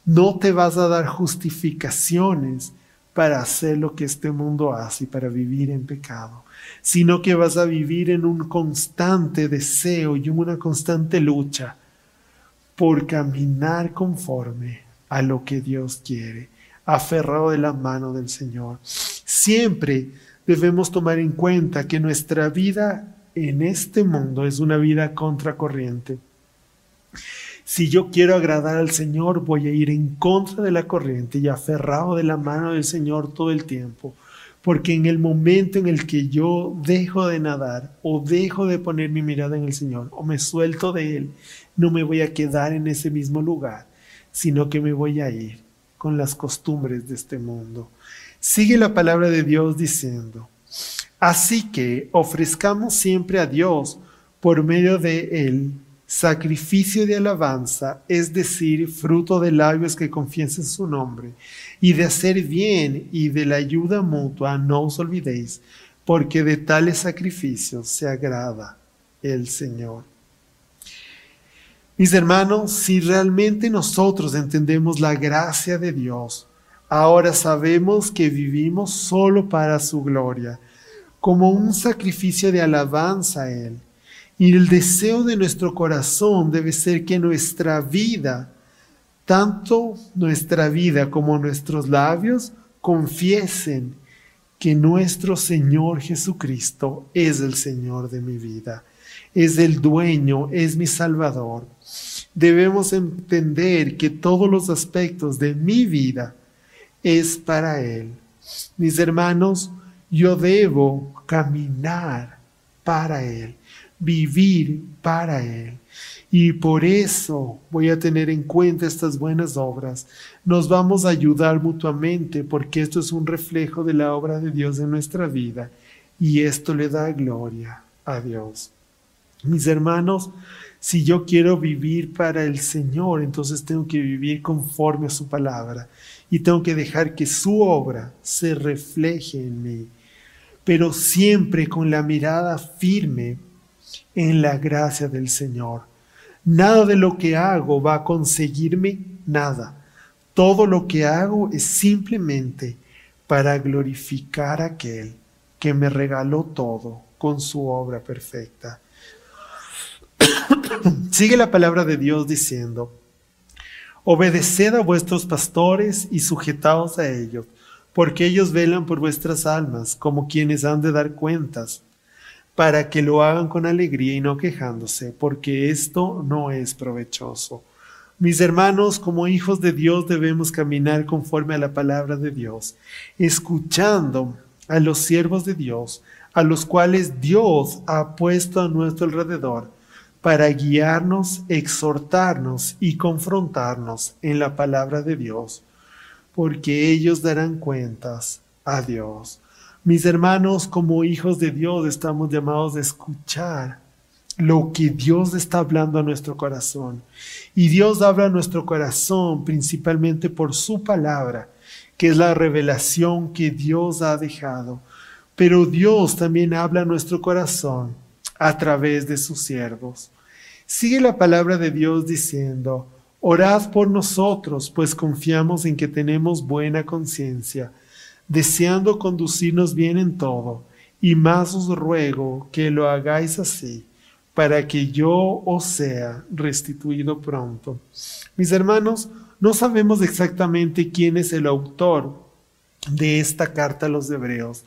No 0.05 0.39
te 0.39 0.53
vas 0.53 0.77
a 0.77 0.88
dar 0.88 1.08
justificaciones 1.08 2.71
para 3.13 3.41
hacer 3.41 3.77
lo 3.77 3.95
que 3.95 4.05
este 4.05 4.32
mundo 4.32 4.71
hace 4.71 5.03
y 5.03 5.08
para 5.08 5.27
vivir 5.27 5.71
en 5.71 5.86
pecado, 5.86 6.45
sino 6.82 7.21
que 7.21 7.36
vas 7.36 7.58
a 7.58 7.65
vivir 7.65 8.12
en 8.12 8.23
un 8.23 8.47
constante 8.47 9.49
deseo 9.49 10.15
y 10.15 10.29
una 10.29 10.58
constante 10.58 11.19
lucha 11.19 11.75
por 12.77 13.05
caminar 13.05 13.91
conforme 13.91 14.84
a 15.10 15.21
lo 15.21 15.43
que 15.43 15.60
Dios 15.60 16.01
quiere, 16.01 16.47
aferrado 16.86 17.49
de 17.49 17.58
la 17.58 17.73
mano 17.73 18.13
del 18.13 18.29
Señor. 18.29 18.79
Siempre 18.84 20.12
debemos 20.47 20.89
tomar 20.89 21.19
en 21.19 21.34
cuenta 21.34 21.89
que 21.89 21.99
nuestra 21.99 22.47
vida 22.47 23.17
en 23.47 23.62
este 23.62 24.04
mundo 24.04 24.45
es 24.45 24.60
una 24.60 24.75
vida 24.75 25.13
contracorriente. 25.13 26.17
Si 27.63 27.88
yo 27.88 28.10
quiero 28.10 28.36
agradar 28.36 28.78
al 28.78 28.89
Señor, 28.89 29.45
voy 29.45 29.67
a 29.67 29.71
ir 29.71 29.91
en 29.91 30.15
contra 30.15 30.63
de 30.63 30.71
la 30.71 30.88
corriente 30.88 31.38
y 31.38 31.47
aferrado 31.47 32.15
de 32.15 32.23
la 32.23 32.36
mano 32.36 32.73
del 32.73 32.84
Señor 32.84 33.32
todo 33.34 33.52
el 33.52 33.65
tiempo. 33.65 34.15
Porque 34.63 34.93
en 34.93 35.06
el 35.06 35.19
momento 35.19 35.80
en 35.80 35.88
el 35.88 36.06
que 36.06 36.28
yo 36.28 36.75
dejo 36.84 37.28
de 37.28 37.39
nadar 37.39 37.95
o 38.02 38.21
dejo 38.25 38.65
de 38.65 38.80
poner 38.80 39.12
mi 39.12 39.21
mirada 39.21 39.56
en 39.56 39.65
el 39.65 39.73
Señor 39.73 40.10
o 40.12 40.23
me 40.23 40.39
suelto 40.39 40.91
de 40.91 41.17
Él, 41.17 41.30
no 41.78 41.91
me 41.91 42.04
voy 42.04 42.21
a 42.21 42.34
quedar 42.34 42.73
en 42.73 42.88
ese 42.88 43.12
mismo 43.12 43.41
lugar, 43.41 43.86
sino 44.32 44.67
que 44.69 44.82
me 44.82 44.91
voy 44.91 45.21
a 45.21 45.30
ir 45.30 45.60
con 45.97 46.17
las 46.17 46.34
costumbres 46.34 47.08
de 47.08 47.15
este 47.15 47.38
mundo. 47.38 47.89
Sigue 48.39 48.78
la 48.78 48.93
palabra 48.93 49.30
de 49.30 49.43
Dios 49.43 49.78
diciendo, 49.78 50.49
así 51.19 51.69
que 51.69 52.10
ofrezcamos 52.12 52.95
siempre 52.95 53.39
a 53.39 53.45
Dios 53.45 53.99
por 54.39 54.63
medio 54.63 54.97
de 54.97 55.47
Él 55.47 55.73
sacrificio 56.10 57.05
de 57.05 57.17
alabanza, 57.17 58.01
es 58.08 58.34
decir, 58.34 58.88
fruto 58.88 59.39
de 59.39 59.51
labios 59.51 59.95
que 59.95 60.10
confiesen 60.10 60.63
su 60.63 60.88
nombre, 60.88 61.34
y 61.79 61.93
de 61.93 62.05
hacer 62.05 62.41
bien 62.41 63.10
y 63.12 63.29
de 63.29 63.45
la 63.45 63.58
ayuda 63.58 64.01
mutua, 64.01 64.58
no 64.58 64.82
os 64.82 64.97
olvidéis, 64.97 65.62
porque 66.05 66.43
de 66.43 66.58
tales 66.58 66.97
sacrificios 66.97 67.89
se 67.89 68.10
agrada 68.10 68.75
el 69.21 69.47
Señor. 69.47 70.03
Mis 71.95 72.12
hermanos, 72.12 72.71
si 72.71 73.01
realmente 73.01 73.69
nosotros 73.69 74.34
entendemos 74.34 74.99
la 74.99 75.13
gracia 75.13 75.77
de 75.77 75.91
Dios, 75.91 76.47
ahora 76.88 77.34
sabemos 77.34 78.10
que 78.10 78.32
vivimos 78.32 78.91
solo 78.91 79.47
para 79.47 79.77
su 79.77 80.01
gloria, 80.01 80.60
como 81.19 81.49
un 81.49 81.73
sacrificio 81.73 82.51
de 82.51 82.62
alabanza 82.62 83.43
a 83.43 83.51
Él 83.51 83.79
y 84.39 84.55
el 84.55 84.69
deseo 84.69 85.23
de 85.23 85.36
nuestro 85.36 85.75
corazón 85.75 86.49
debe 86.49 86.71
ser 86.71 87.03
que 87.03 87.19
nuestra 87.19 87.82
vida, 87.82 88.49
tanto 89.25 89.95
nuestra 90.15 90.69
vida 90.69 91.12
como 91.12 91.38
nuestros 91.38 91.89
labios, 91.89 92.53
confiesen 92.79 93.95
que 94.58 94.75
nuestro 94.75 95.36
Señor 95.36 95.99
Jesucristo 95.99 97.10
es 97.13 97.41
el 97.41 97.55
Señor 97.55 98.10
de 98.10 98.21
mi 98.21 98.38
vida, 98.38 98.86
es 99.36 99.58
el 99.58 99.82
dueño, 99.82 100.47
es 100.53 100.77
mi 100.77 100.88
Salvador. 100.88 101.67
Debemos 102.34 102.93
entender 102.93 103.97
que 103.97 104.10
todos 104.10 104.49
los 104.49 104.69
aspectos 104.69 105.38
de 105.38 105.53
mi 105.53 105.86
vida 105.86 106.34
es 107.03 107.38
para 107.38 107.82
Él. 107.82 108.13
Mis 108.77 108.97
hermanos, 108.99 109.69
yo 110.10 110.36
debo 110.36 111.24
caminar 111.26 112.38
para 112.84 113.24
Él 113.24 113.56
vivir 114.00 114.82
para 115.02 115.43
Él. 115.43 115.78
Y 116.32 116.54
por 116.54 116.86
eso 116.86 117.60
voy 117.69 117.89
a 117.89 118.00
tener 118.00 118.30
en 118.30 118.43
cuenta 118.43 118.86
estas 118.86 119.19
buenas 119.19 119.58
obras. 119.58 120.08
Nos 120.45 120.69
vamos 120.69 121.06
a 121.06 121.10
ayudar 121.10 121.62
mutuamente 121.62 122.43
porque 122.43 122.82
esto 122.82 123.00
es 123.00 123.12
un 123.12 123.28
reflejo 123.28 123.84
de 123.84 123.93
la 123.93 124.13
obra 124.13 124.39
de 124.39 124.52
Dios 124.52 124.80
en 124.80 124.91
nuestra 124.91 125.28
vida 125.28 125.69
y 126.19 126.41
esto 126.41 126.74
le 126.74 126.89
da 126.89 127.12
gloria 127.12 127.84
a 128.06 128.22
Dios. 128.22 128.72
Mis 129.43 129.67
hermanos, 129.67 130.30
si 130.80 131.04
yo 131.04 131.26
quiero 131.26 131.58
vivir 131.58 132.13
para 132.13 132.43
el 132.43 132.60
Señor, 132.60 133.24
entonces 133.24 133.63
tengo 133.63 133.88
que 133.88 134.00
vivir 134.00 134.41
conforme 134.41 135.08
a 135.08 135.12
su 135.12 135.28
palabra 135.28 135.88
y 136.30 136.39
tengo 136.39 136.62
que 136.62 136.76
dejar 136.76 137.15
que 137.15 137.26
su 137.26 137.62
obra 137.62 138.13
se 138.22 138.54
refleje 138.54 139.39
en 139.39 139.63
mí, 139.63 139.88
pero 140.63 140.93
siempre 140.93 141.67
con 141.67 141.89
la 141.89 142.04
mirada 142.04 142.58
firme 142.58 143.38
en 144.15 144.41
la 144.41 144.58
gracia 144.58 145.08
del 145.08 145.30
Señor. 145.30 145.84
Nada 146.45 146.86
de 146.86 146.95
lo 146.95 147.17
que 147.17 147.36
hago 147.36 147.82
va 147.82 147.95
a 147.95 148.04
conseguirme 148.04 149.00
nada. 149.26 149.76
Todo 150.34 150.65
lo 150.65 150.88
que 150.88 151.06
hago 151.06 151.50
es 151.52 151.63
simplemente 151.63 152.78
para 153.28 153.58
glorificar 153.60 154.62
a 154.62 154.65
aquel 154.65 155.15
que 155.60 155.74
me 155.74 155.89
regaló 155.89 156.43
todo 156.43 157.02
con 157.17 157.39
su 157.39 157.67
obra 157.67 158.00
perfecta. 158.00 158.80
Sigue 161.12 161.38
la 161.38 161.52
palabra 161.52 161.86
de 161.86 161.98
Dios 161.98 162.28
diciendo, 162.28 162.91
obedeced 164.04 164.74
a 164.74 164.82
vuestros 164.82 165.26
pastores 165.26 166.08
y 166.10 166.19
sujetaos 166.22 166.98
a 166.98 167.10
ellos, 167.10 167.45
porque 167.93 168.25
ellos 168.25 168.52
velan 168.52 168.86
por 168.86 168.99
vuestras 168.99 169.45
almas 169.45 169.95
como 169.95 170.28
quienes 170.28 170.65
han 170.65 170.82
de 170.82 170.91
dar 170.91 171.13
cuentas 171.13 171.84
para 172.56 172.89
que 172.89 173.02
lo 173.02 173.23
hagan 173.23 173.47
con 173.47 173.65
alegría 173.65 174.15
y 174.15 174.19
no 174.19 174.36
quejándose, 174.36 175.13
porque 175.17 175.69
esto 175.69 176.23
no 176.28 176.52
es 176.52 176.73
provechoso. 176.73 177.63
Mis 178.17 178.41
hermanos, 178.41 178.99
como 178.99 179.30
hijos 179.30 179.62
de 179.62 179.71
Dios 179.71 180.10
debemos 180.10 180.52
caminar 180.52 181.06
conforme 181.06 181.56
a 181.56 181.58
la 181.58 181.73
palabra 181.73 182.17
de 182.17 182.32
Dios, 182.32 182.75
escuchando 183.17 184.38
a 184.67 184.82
los 184.82 184.97
siervos 184.97 185.45
de 185.45 185.54
Dios, 185.54 186.04
a 186.34 186.43
los 186.43 186.65
cuales 186.65 187.21
Dios 187.21 187.82
ha 187.88 188.17
puesto 188.17 188.60
a 188.60 188.67
nuestro 188.67 189.06
alrededor, 189.06 189.71
para 190.19 190.49
guiarnos, 190.49 191.43
exhortarnos 191.47 192.75
y 192.82 192.97
confrontarnos 192.97 194.15
en 194.21 194.38
la 194.39 194.58
palabra 194.58 195.02
de 195.02 195.15
Dios, 195.15 195.63
porque 196.39 196.89
ellos 196.89 197.21
darán 197.21 197.58
cuentas 197.58 198.39
a 198.63 198.82
Dios. 198.82 199.41
Mis 199.84 200.06
hermanos, 200.06 200.69
como 200.69 201.04
hijos 201.04 201.38
de 201.38 201.52
Dios, 201.52 201.86
estamos 201.86 202.30
llamados 202.30 202.78
a 202.78 202.80
escuchar 202.80 203.80
lo 204.38 204.71
que 204.71 204.89
Dios 204.89 205.34
está 205.34 205.58
hablando 205.58 205.99
a 205.99 206.02
nuestro 206.02 206.38
corazón. 206.38 207.04
Y 207.56 207.67
Dios 207.67 208.02
habla 208.02 208.28
a 208.28 208.30
nuestro 208.30 208.65
corazón 208.65 209.43
principalmente 209.43 210.30
por 210.30 210.56
su 210.56 210.82
palabra, 210.82 211.49
que 211.97 212.08
es 212.08 212.15
la 212.15 212.34
revelación 212.34 213.34
que 213.34 213.52
Dios 213.52 214.02
ha 214.02 214.15
dejado. 214.15 214.80
Pero 215.36 215.65
Dios 215.65 216.15
también 216.15 216.54
habla 216.54 216.84
a 216.84 216.86
nuestro 216.86 217.19
corazón 217.21 217.93
a 218.39 218.58
través 218.58 219.06
de 219.10 219.17
sus 219.17 219.41
siervos. 219.41 220.10
Sigue 220.65 221.02
la 221.02 221.17
palabra 221.17 221.58
de 221.58 221.69
Dios 221.69 222.08
diciendo, 222.08 222.88
orad 223.21 223.71
por 223.71 223.89
nosotros, 223.89 224.69
pues 224.69 224.95
confiamos 224.95 225.65
en 225.65 225.75
que 225.75 225.88
tenemos 225.88 226.45
buena 226.45 226.86
conciencia 226.86 227.71
deseando 228.29 228.99
conducirnos 228.99 229.73
bien 229.73 229.97
en 229.97 230.17
todo, 230.17 230.63
y 231.01 231.15
más 231.15 231.53
os 231.55 231.67
ruego 231.67 232.47
que 232.51 232.69
lo 232.69 232.88
hagáis 232.88 233.39
así, 233.39 233.86
para 234.34 234.65
que 234.67 234.88
yo 234.91 235.41
os 235.45 235.65
sea 235.65 236.23
restituido 236.32 237.19
pronto. 237.19 237.79
Mis 238.38 238.51
hermanos, 238.51 239.10
no 239.39 239.53
sabemos 239.53 240.01
exactamente 240.01 240.91
quién 240.91 241.17
es 241.17 241.34
el 241.34 241.47
autor 241.47 242.23
de 242.91 243.19
esta 243.19 243.51
carta 243.51 243.88
a 243.88 243.89
los 243.89 244.10
hebreos, 244.12 244.63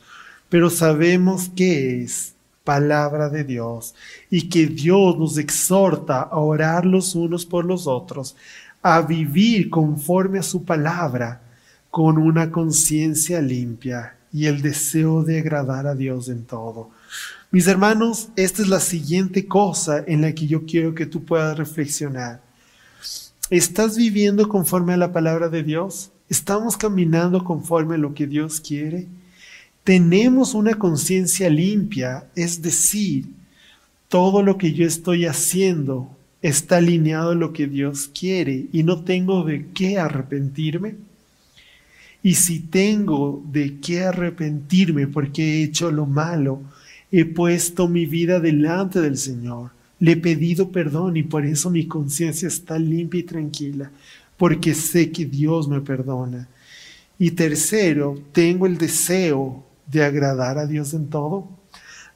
pero 0.49 0.69
sabemos 0.69 1.49
que 1.55 2.03
es 2.03 2.32
palabra 2.63 3.29
de 3.29 3.43
Dios 3.43 3.93
y 4.29 4.49
que 4.49 4.67
Dios 4.67 5.17
nos 5.17 5.37
exhorta 5.37 6.21
a 6.21 6.37
orar 6.37 6.85
los 6.85 7.15
unos 7.15 7.45
por 7.45 7.65
los 7.65 7.87
otros, 7.87 8.35
a 8.81 9.01
vivir 9.01 9.69
conforme 9.69 10.39
a 10.39 10.43
su 10.43 10.63
palabra 10.63 11.41
con 11.89 12.17
una 12.17 12.51
conciencia 12.51 13.41
limpia 13.41 14.17
y 14.31 14.47
el 14.47 14.61
deseo 14.61 15.23
de 15.23 15.39
agradar 15.39 15.85
a 15.85 15.95
Dios 15.95 16.27
en 16.29 16.43
todo. 16.45 16.89
Mis 17.51 17.67
hermanos, 17.67 18.29
esta 18.35 18.63
es 18.63 18.67
la 18.67 18.79
siguiente 18.79 19.47
cosa 19.47 20.03
en 20.07 20.21
la 20.21 20.33
que 20.33 20.47
yo 20.47 20.65
quiero 20.65 20.95
que 20.95 21.05
tú 21.05 21.23
puedas 21.23 21.55
reflexionar. 21.55 22.41
¿Estás 23.51 23.95
viviendo 23.95 24.49
conforme 24.49 24.93
a 24.93 24.97
la 24.97 25.11
palabra 25.11 25.49
de 25.49 25.61
Dios? 25.61 26.11
¿Estamos 26.29 26.77
caminando 26.77 27.43
conforme 27.43 27.95
a 27.95 27.99
lo 27.99 28.15
que 28.15 28.25
Dios 28.25 28.59
quiere? 28.59 29.07
¿Tenemos 29.83 30.53
una 30.53 30.75
conciencia 30.75 31.49
limpia? 31.49 32.25
Es 32.35 32.61
decir, 32.61 33.25
todo 34.07 34.41
lo 34.41 34.57
que 34.57 34.71
yo 34.71 34.87
estoy 34.87 35.25
haciendo 35.25 36.09
está 36.41 36.77
alineado 36.77 37.31
a 37.31 37.35
lo 37.35 37.51
que 37.51 37.67
Dios 37.67 38.09
quiere 38.17 38.67
y 38.71 38.83
no 38.83 39.03
tengo 39.03 39.43
de 39.43 39.65
qué 39.73 39.99
arrepentirme. 39.99 40.95
Y 42.21 42.35
si 42.35 42.61
tengo 42.61 43.43
de 43.51 43.79
qué 43.81 44.03
arrepentirme 44.03 45.07
porque 45.07 45.43
he 45.43 45.63
hecho 45.63 45.91
lo 45.91 46.05
malo, 46.05 46.61
he 47.11 47.25
puesto 47.25 47.89
mi 47.89 48.05
vida 48.05 48.39
delante 48.39 49.01
del 49.01 49.17
Señor, 49.17 49.71
le 49.99 50.13
he 50.13 50.17
pedido 50.17 50.71
perdón 50.71 51.17
y 51.17 51.23
por 51.23 51.45
eso 51.45 51.69
mi 51.69 51.87
conciencia 51.87 52.47
está 52.47 52.79
limpia 52.79 53.19
y 53.19 53.23
tranquila, 53.23 53.91
porque 54.37 54.73
sé 54.73 55.11
que 55.11 55.25
Dios 55.25 55.67
me 55.67 55.81
perdona. 55.81 56.47
Y 57.19 57.31
tercero, 57.31 58.17
tengo 58.31 58.65
el 58.65 58.77
deseo 58.77 59.72
de 59.93 60.03
agradar 60.03 60.57
a 60.57 60.67
Dios 60.67 60.93
en 60.93 61.07
todo. 61.09 61.47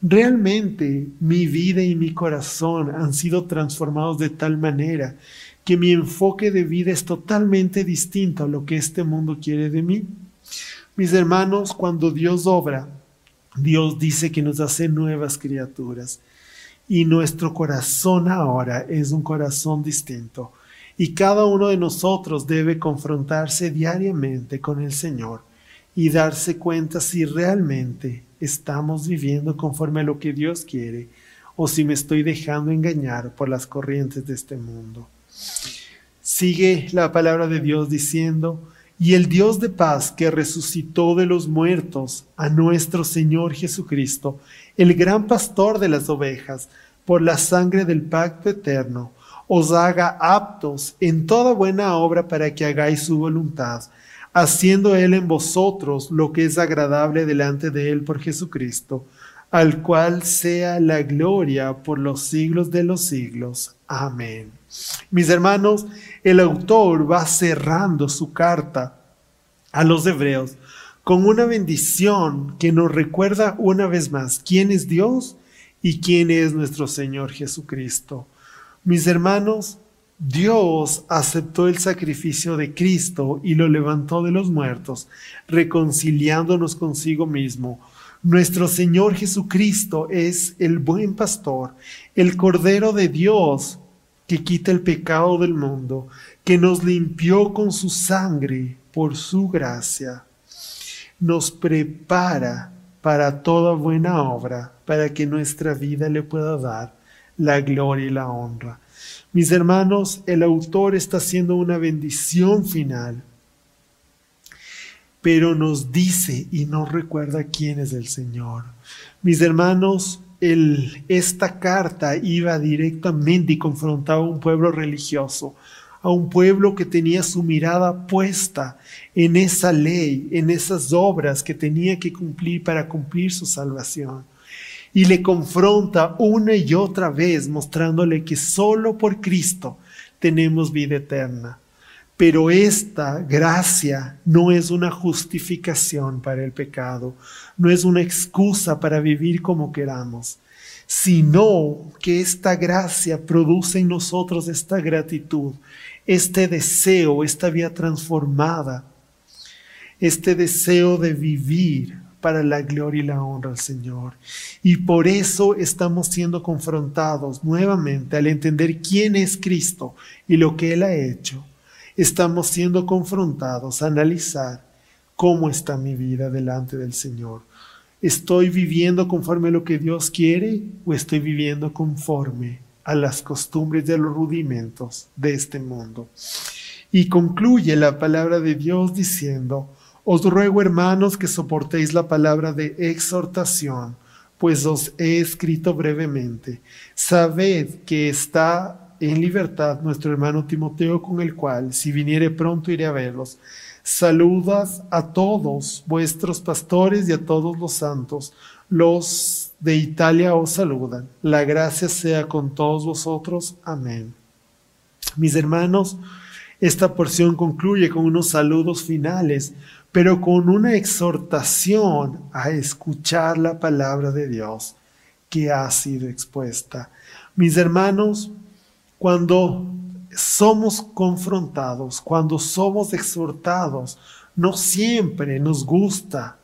Realmente 0.02 1.08
mi 1.20 1.48
vida 1.48 1.82
y 1.82 1.96
mi 1.96 2.14
corazón 2.14 2.94
han 2.94 3.14
sido 3.14 3.46
transformados 3.46 4.18
de 4.18 4.30
tal 4.30 4.58
manera 4.58 5.16
que 5.64 5.78
mi 5.78 5.92
enfoque 5.92 6.52
de 6.52 6.64
vida 6.64 6.92
es 6.92 7.06
totalmente 7.06 7.84
distinto 7.84 8.44
a 8.44 8.48
lo 8.48 8.66
que 8.66 8.76
este 8.76 9.04
mundo 9.04 9.38
quiere 9.42 9.70
de 9.70 9.82
mí. 9.82 10.04
Mis 10.96 11.14
hermanos, 11.14 11.74
cuando 11.74 12.12
Dios 12.12 12.46
obra, 12.46 12.88
Dios 13.56 13.98
dice 13.98 14.32
que 14.32 14.42
nos 14.42 14.60
hace 14.60 14.88
nuevas 14.88 15.38
criaturas 15.38 16.20
y 16.88 17.06
nuestro 17.06 17.54
corazón 17.54 18.30
ahora 18.30 18.86
es 18.88 19.12
un 19.12 19.22
corazón 19.22 19.84
distinto 19.84 20.52
y 20.96 21.14
cada 21.14 21.46
uno 21.46 21.68
de 21.68 21.78
nosotros 21.78 22.48
debe 22.48 22.80
confrontarse 22.80 23.72
diariamente 23.72 24.60
con 24.60 24.82
el 24.82 24.92
Señor 24.92 25.42
y 25.98 26.12
darse 26.12 26.58
cuenta 26.58 27.02
si 27.02 27.26
realmente 27.26 28.24
estamos 28.40 29.08
viviendo 29.08 29.58
conforme 29.58 30.02
a 30.02 30.04
lo 30.04 30.20
que 30.20 30.32
Dios 30.32 30.64
quiere 30.64 31.10
o 31.56 31.68
si 31.68 31.84
me 31.84 31.96
estoy 31.96 32.22
dejando 32.22 32.70
engañar 32.70 33.34
por 33.34 33.50
las 33.50 33.66
corrientes 33.66 34.28
de 34.28 34.36
este 34.36 34.58
mundo. 34.58 35.08
Sigue 36.22 36.88
la 36.92 37.12
palabra 37.12 37.48
de 37.48 37.60
Dios 37.62 37.90
diciendo, 37.90 38.62
y 39.00 39.16
el 39.16 39.28
Dios 39.28 39.60
de 39.60 39.70
paz 39.70 40.12
que 40.12 40.30
resucitó 40.30 41.16
de 41.16 41.26
los 41.26 41.48
muertos 41.48 42.26
a 42.36 42.48
nuestro 42.48 43.04
Señor 43.04 43.56
Jesucristo, 43.56 44.40
el 44.78 44.94
gran 44.94 45.26
pastor 45.26 45.80
de 45.80 45.90
las 45.90 46.10
ovejas, 46.10 46.70
por 47.06 47.24
la 47.24 47.40
sangre 47.40 47.86
del 47.86 48.04
pacto 48.04 48.52
eterno, 48.52 49.14
os 49.48 49.72
haga 49.72 50.16
aptos 50.20 50.96
en 51.00 51.26
toda 51.26 51.54
buena 51.54 51.96
obra 51.96 52.28
para 52.28 52.54
que 52.54 52.66
hagáis 52.66 53.02
su 53.02 53.18
voluntad, 53.18 53.82
haciendo 54.42 54.96
Él 54.96 55.16
en 55.16 55.28
vosotros 55.28 56.12
lo 56.12 56.32
que 56.32 56.46
es 56.46 56.60
agradable 56.60 57.26
delante 57.26 57.72
de 57.72 57.90
Él 57.90 58.04
por 58.04 58.20
Jesucristo, 58.20 59.06
al 59.50 59.82
cual 59.82 60.22
sea 60.22 60.80
la 60.80 61.02
gloria 61.02 61.74
por 61.78 61.98
los 61.98 62.22
siglos 62.22 62.70
de 62.70 62.84
los 62.84 63.02
siglos. 63.02 63.76
Amén. 63.88 64.52
Mis 65.10 65.30
hermanos, 65.30 65.88
el 66.24 66.40
autor 66.40 67.12
va 67.12 67.26
cerrando 67.26 68.08
su 68.10 68.32
carta 68.32 69.00
a 69.72 69.84
los 69.84 70.06
hebreos 70.06 70.56
con 71.04 71.26
una 71.26 71.46
bendición 71.46 72.58
que 72.60 72.72
nos 72.72 72.92
recuerda 72.92 73.56
una 73.58 73.88
vez 73.88 74.12
más 74.12 74.42
quién 74.46 74.72
es 74.72 74.88
Dios 74.88 75.36
y 75.82 76.00
quién 76.00 76.30
es 76.30 76.54
nuestro 76.54 76.86
Señor 76.86 77.32
Jesucristo. 77.32 78.28
Mis 78.84 79.08
hermanos, 79.08 79.80
Dios 80.20 81.04
aceptó 81.10 81.68
el 81.68 81.78
sacrificio 81.78 82.58
de 82.58 82.74
Cristo 82.74 83.40
y 83.44 83.54
lo 83.54 83.70
levantó 83.70 84.24
de 84.24 84.32
los 84.32 84.50
muertos, 84.50 85.08
reconciliándonos 85.48 86.76
consigo 86.76 87.28
mismo. 87.28 87.80
Nuestro 88.24 88.68
Señor 88.68 89.14
Jesucristo 89.14 90.08
es 90.10 90.56
el 90.58 90.80
buen 90.80 91.14
pastor, 91.14 91.76
el 92.16 92.36
Cordero 92.36 92.94
de 92.94 93.10
Dios 93.10 93.78
que 94.26 94.44
quita 94.44 94.72
el 94.72 94.82
pecado 94.82 95.38
del 95.38 95.54
mundo, 95.54 96.08
que 96.44 96.58
nos 96.58 96.84
limpió 96.84 97.54
con 97.54 97.72
su 97.72 97.90
sangre 97.90 98.76
por 98.92 99.16
su 99.16 99.48
gracia, 99.48 100.24
nos 101.20 101.52
prepara 101.52 102.72
para 103.02 103.44
toda 103.44 103.74
buena 103.74 104.24
obra, 104.24 104.74
para 104.86 105.14
que 105.14 105.28
nuestra 105.28 105.76
vida 105.76 106.10
le 106.10 106.24
pueda 106.24 106.58
dar 106.58 106.96
la 107.38 107.62
gloria 107.62 108.08
y 108.08 108.10
la 108.10 108.28
honra. 108.28 108.80
Mis 109.38 109.52
hermanos, 109.52 110.24
el 110.26 110.42
autor 110.42 110.96
está 110.96 111.18
haciendo 111.18 111.58
una 111.58 111.78
bendición 111.78 112.66
final, 112.66 113.22
pero 115.22 115.54
nos 115.54 115.92
dice 115.92 116.48
y 116.52 116.66
nos 116.66 116.92
recuerda 116.92 117.44
quién 117.44 117.80
es 117.80 117.94
el 117.94 118.08
Señor. 118.08 118.64
Mis 119.22 119.40
hermanos, 119.42 120.22
esta 120.42 121.60
carta 121.60 122.16
iba 122.18 122.58
directamente 122.58 123.54
y 123.54 123.60
confrontaba 123.60 124.22
a 124.22 124.28
un 124.28 124.40
pueblo 124.40 124.72
religioso, 124.72 125.54
a 126.02 126.10
un 126.10 126.32
pueblo 126.32 126.74
que 126.74 126.86
tenía 126.86 127.22
su 127.22 127.44
mirada 127.44 128.08
puesta 128.08 128.80
en 129.14 129.36
esa 129.36 129.72
ley, 129.72 130.30
en 130.32 130.50
esas 130.50 130.92
obras 130.94 131.44
que 131.44 131.54
tenía 131.54 132.00
que 132.00 132.12
cumplir 132.12 132.64
para 132.64 132.90
cumplir 132.90 133.32
su 133.32 133.46
salvación. 133.46 134.24
Y 134.98 135.06
le 135.06 135.22
confronta 135.22 136.16
una 136.18 136.56
y 136.56 136.74
otra 136.74 137.12
vez 137.12 137.48
mostrándole 137.48 138.24
que 138.24 138.36
solo 138.36 138.98
por 138.98 139.22
Cristo 139.22 139.78
tenemos 140.18 140.72
vida 140.72 140.96
eterna. 140.96 141.60
Pero 142.18 142.50
esta 142.50 143.20
gracia 143.20 144.18
no 144.26 144.52
es 144.52 144.72
una 144.72 144.90
justificación 144.90 146.20
para 146.20 146.44
el 146.44 146.52
pecado, 146.52 147.14
no 147.58 147.70
es 147.70 147.84
una 147.84 148.02
excusa 148.02 148.80
para 148.80 149.00
vivir 149.00 149.44
como 149.44 149.72
queramos, 149.72 150.40
sino 150.88 151.78
que 152.00 152.20
esta 152.20 152.56
gracia 152.56 153.24
produce 153.24 153.78
en 153.78 153.90
nosotros 153.90 154.48
esta 154.48 154.82
gratitud, 154.82 155.54
este 156.08 156.48
deseo, 156.48 157.24
esta 157.24 157.52
vida 157.52 157.72
transformada, 157.72 158.84
este 160.00 160.34
deseo 160.34 160.98
de 160.98 161.14
vivir 161.14 162.07
para 162.28 162.44
la 162.44 162.62
gloria 162.62 163.02
y 163.02 163.06
la 163.06 163.24
honra 163.24 163.52
al 163.52 163.58
Señor. 163.58 164.16
Y 164.62 164.76
por 164.76 165.08
eso 165.08 165.56
estamos 165.56 166.08
siendo 166.08 166.44
confrontados 166.44 167.42
nuevamente 167.42 168.18
al 168.18 168.28
entender 168.28 168.82
quién 168.82 169.16
es 169.16 169.38
Cristo 169.38 169.96
y 170.28 170.36
lo 170.36 170.58
que 170.58 170.74
Él 170.74 170.84
ha 170.84 170.94
hecho 170.94 171.46
estamos 171.96 172.48
siendo 172.48 172.86
confrontados 172.86 173.82
a 173.82 173.88
analizar 173.88 174.62
cómo 175.16 175.50
está 175.50 175.78
mi 175.78 175.96
vida 175.96 176.30
delante 176.30 176.76
del 176.76 176.92
Señor. 176.92 177.44
¿Estoy 178.02 178.50
viviendo 178.50 179.08
conforme 179.08 179.48
a 179.48 179.52
lo 179.52 179.64
que 179.64 179.80
Dios 179.80 180.12
quiere 180.12 180.64
o 180.86 180.94
estoy 180.94 181.22
viviendo 181.22 181.72
conforme 181.72 182.60
a 182.84 182.94
las 182.94 183.22
costumbres 183.22 183.86
de 183.86 183.98
los 183.98 184.14
rudimentos 184.14 185.08
de 185.16 185.34
este 185.34 185.62
mundo? 185.62 186.10
Y 186.92 187.08
concluye 187.08 187.74
la 187.78 187.98
palabra 187.98 188.42
de 188.42 188.56
Dios 188.56 188.94
diciendo, 188.94 189.70
os 190.10 190.24
ruego 190.24 190.62
hermanos 190.62 191.18
que 191.18 191.28
soportéis 191.28 191.94
la 191.94 192.08
palabra 192.08 192.54
de 192.54 192.74
exhortación, 192.80 193.98
pues 194.38 194.66
os 194.66 194.94
he 194.98 195.20
escrito 195.20 195.74
brevemente. 195.74 196.62
Sabed 196.96 197.84
que 197.86 198.08
está 198.08 198.96
en 199.02 199.20
libertad 199.20 199.82
nuestro 199.82 200.10
hermano 200.10 200.46
Timoteo, 200.46 201.02
con 201.02 201.20
el 201.20 201.36
cual, 201.36 201.74
si 201.74 201.92
viniere 201.92 202.30
pronto, 202.30 202.72
iré 202.72 202.86
a 202.86 202.94
verlos. 202.94 203.38
Saludas 203.84 204.82
a 204.92 205.12
todos 205.12 205.84
vuestros 205.86 206.40
pastores 206.40 207.10
y 207.10 207.12
a 207.12 207.26
todos 207.26 207.60
los 207.60 207.74
santos. 207.74 208.32
Los 208.70 209.52
de 209.60 209.76
Italia 209.76 210.36
os 210.36 210.52
saludan. 210.52 211.10
La 211.22 211.44
gracia 211.44 211.90
sea 211.90 212.30
con 212.30 212.56
todos 212.56 212.86
vosotros. 212.86 213.58
Amén. 213.62 214.14
Mis 215.18 215.36
hermanos, 215.36 215.98
esta 216.60 216.96
porción 216.96 217.36
concluye 217.36 217.90
con 217.90 218.06
unos 218.06 218.30
saludos 218.30 218.82
finales, 218.82 219.54
pero 219.98 220.22
con 220.22 220.48
una 220.48 220.76
exhortación 220.76 222.20
a 222.32 222.52
escuchar 222.52 223.40
la 223.40 223.60
palabra 223.60 224.12
de 224.12 224.28
Dios 224.28 224.76
que 225.28 225.52
ha 225.52 225.72
sido 225.72 226.08
expuesta. 226.08 226.92
Mis 227.36 227.58
hermanos, 227.58 228.30
cuando 229.00 229.66
somos 230.16 230.84
confrontados, 230.94 232.00
cuando 232.00 232.38
somos 232.38 232.94
exhortados, 232.94 233.98
no 234.36 234.54
siempre 234.54 235.40
nos 235.40 235.66
gusta 235.66 236.38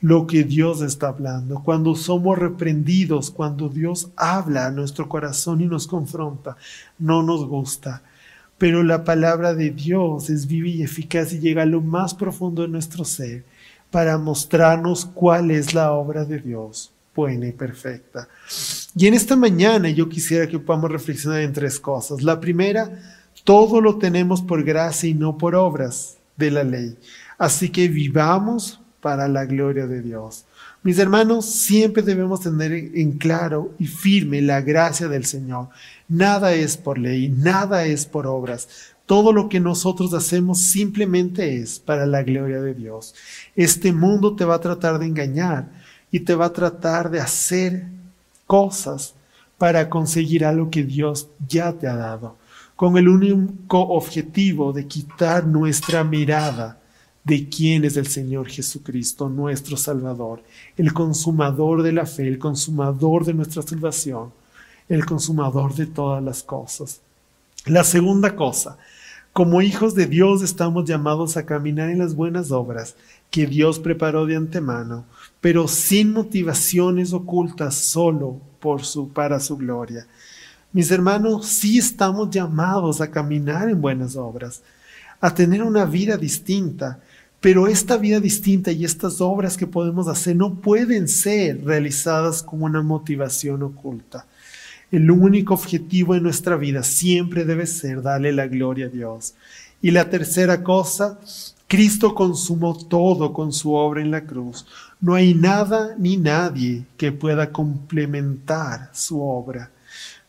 lo 0.00 0.26
que 0.26 0.42
Dios 0.42 0.82
está 0.82 1.06
hablando. 1.06 1.62
Cuando 1.62 1.94
somos 1.94 2.36
reprendidos, 2.36 3.30
cuando 3.30 3.68
Dios 3.68 4.10
habla 4.16 4.66
a 4.66 4.72
nuestro 4.72 5.08
corazón 5.08 5.60
y 5.60 5.66
nos 5.66 5.86
confronta, 5.86 6.56
no 6.98 7.22
nos 7.22 7.46
gusta. 7.46 8.02
Pero 8.58 8.82
la 8.82 9.04
palabra 9.04 9.54
de 9.54 9.70
Dios 9.70 10.30
es 10.30 10.46
viva 10.46 10.68
y 10.68 10.82
eficaz 10.82 11.32
y 11.32 11.38
llega 11.38 11.62
a 11.62 11.66
lo 11.66 11.80
más 11.80 12.14
profundo 12.14 12.62
de 12.62 12.68
nuestro 12.68 13.04
ser 13.04 13.44
para 13.90 14.18
mostrarnos 14.18 15.06
cuál 15.06 15.50
es 15.50 15.74
la 15.74 15.92
obra 15.92 16.24
de 16.24 16.40
Dios 16.40 16.92
buena 17.18 17.48
y 17.48 17.52
perfecta. 17.52 18.28
Y 18.94 19.08
en 19.08 19.14
esta 19.14 19.34
mañana 19.34 19.90
yo 19.90 20.08
quisiera 20.08 20.46
que 20.46 20.60
podamos 20.60 20.92
reflexionar 20.92 21.40
en 21.40 21.52
tres 21.52 21.80
cosas. 21.80 22.22
La 22.22 22.38
primera, 22.38 22.88
todo 23.42 23.80
lo 23.80 23.98
tenemos 23.98 24.40
por 24.40 24.62
gracia 24.62 25.08
y 25.08 25.14
no 25.14 25.36
por 25.36 25.56
obras 25.56 26.16
de 26.36 26.52
la 26.52 26.62
ley. 26.62 26.96
Así 27.36 27.70
que 27.70 27.88
vivamos 27.88 28.80
para 29.00 29.26
la 29.26 29.46
gloria 29.46 29.88
de 29.88 30.00
Dios. 30.00 30.44
Mis 30.84 30.98
hermanos, 31.00 31.44
siempre 31.44 32.04
debemos 32.04 32.40
tener 32.40 32.72
en 32.72 33.18
claro 33.18 33.72
y 33.80 33.86
firme 33.86 34.40
la 34.40 34.60
gracia 34.60 35.08
del 35.08 35.24
Señor. 35.24 35.70
Nada 36.08 36.54
es 36.54 36.78
por 36.78 36.98
ley, 36.98 37.28
nada 37.28 37.84
es 37.84 38.06
por 38.06 38.26
obras. 38.26 38.66
Todo 39.04 39.32
lo 39.32 39.48
que 39.48 39.60
nosotros 39.60 40.14
hacemos 40.14 40.58
simplemente 40.58 41.56
es 41.56 41.78
para 41.78 42.06
la 42.06 42.22
gloria 42.22 42.60
de 42.62 42.74
Dios. 42.74 43.14
Este 43.54 43.92
mundo 43.92 44.34
te 44.34 44.46
va 44.46 44.54
a 44.54 44.60
tratar 44.60 44.98
de 44.98 45.06
engañar 45.06 45.70
y 46.10 46.20
te 46.20 46.34
va 46.34 46.46
a 46.46 46.52
tratar 46.52 47.10
de 47.10 47.20
hacer 47.20 47.86
cosas 48.46 49.14
para 49.58 49.90
conseguir 49.90 50.44
algo 50.44 50.70
que 50.70 50.84
Dios 50.84 51.28
ya 51.46 51.72
te 51.72 51.86
ha 51.86 51.96
dado, 51.96 52.36
con 52.74 52.96
el 52.96 53.08
único 53.08 53.80
objetivo 53.80 54.72
de 54.72 54.86
quitar 54.86 55.46
nuestra 55.46 56.04
mirada 56.04 56.80
de 57.24 57.48
quién 57.48 57.84
es 57.84 57.98
el 57.98 58.06
Señor 58.06 58.48
Jesucristo, 58.48 59.28
nuestro 59.28 59.76
Salvador, 59.76 60.42
el 60.78 60.94
consumador 60.94 61.82
de 61.82 61.92
la 61.92 62.06
fe, 62.06 62.26
el 62.26 62.38
consumador 62.38 63.26
de 63.26 63.34
nuestra 63.34 63.60
salvación, 63.60 64.32
el 64.88 65.06
consumador 65.06 65.74
de 65.74 65.86
todas 65.86 66.22
las 66.22 66.42
cosas. 66.42 67.00
La 67.66 67.84
segunda 67.84 68.34
cosa, 68.34 68.78
como 69.32 69.62
hijos 69.62 69.94
de 69.94 70.06
Dios 70.06 70.42
estamos 70.42 70.84
llamados 70.84 71.36
a 71.36 71.44
caminar 71.46 71.90
en 71.90 71.98
las 71.98 72.14
buenas 72.14 72.50
obras 72.50 72.96
que 73.30 73.46
Dios 73.46 73.78
preparó 73.78 74.26
de 74.26 74.36
antemano, 74.36 75.04
pero 75.40 75.68
sin 75.68 76.12
motivaciones 76.12 77.12
ocultas, 77.12 77.74
solo 77.74 78.40
por 78.60 78.84
su, 78.84 79.10
para 79.10 79.38
su 79.38 79.56
gloria. 79.56 80.06
Mis 80.72 80.90
hermanos, 80.90 81.46
sí 81.46 81.78
estamos 81.78 82.30
llamados 82.30 83.00
a 83.00 83.10
caminar 83.10 83.68
en 83.68 83.80
buenas 83.80 84.16
obras, 84.16 84.62
a 85.20 85.34
tener 85.34 85.62
una 85.62 85.84
vida 85.84 86.16
distinta, 86.16 87.00
pero 87.40 87.68
esta 87.68 87.96
vida 87.96 88.20
distinta 88.20 88.72
y 88.72 88.84
estas 88.84 89.20
obras 89.20 89.56
que 89.56 89.66
podemos 89.66 90.08
hacer 90.08 90.34
no 90.34 90.54
pueden 90.54 91.06
ser 91.06 91.64
realizadas 91.64 92.42
con 92.42 92.62
una 92.62 92.82
motivación 92.82 93.62
oculta. 93.62 94.26
El 94.90 95.10
único 95.10 95.52
objetivo 95.52 96.14
en 96.14 96.22
nuestra 96.22 96.56
vida 96.56 96.82
siempre 96.82 97.44
debe 97.44 97.66
ser 97.66 98.00
darle 98.00 98.32
la 98.32 98.46
gloria 98.46 98.86
a 98.86 98.88
Dios. 98.88 99.34
Y 99.82 99.90
la 99.90 100.08
tercera 100.08 100.62
cosa, 100.62 101.18
Cristo 101.66 102.14
consumó 102.14 102.74
todo 102.74 103.34
con 103.34 103.52
su 103.52 103.74
obra 103.74 104.00
en 104.00 104.10
la 104.10 104.22
cruz. 104.22 104.66
No 105.00 105.14
hay 105.14 105.34
nada 105.34 105.94
ni 105.98 106.16
nadie 106.16 106.84
que 106.96 107.12
pueda 107.12 107.52
complementar 107.52 108.90
su 108.94 109.22
obra. 109.22 109.70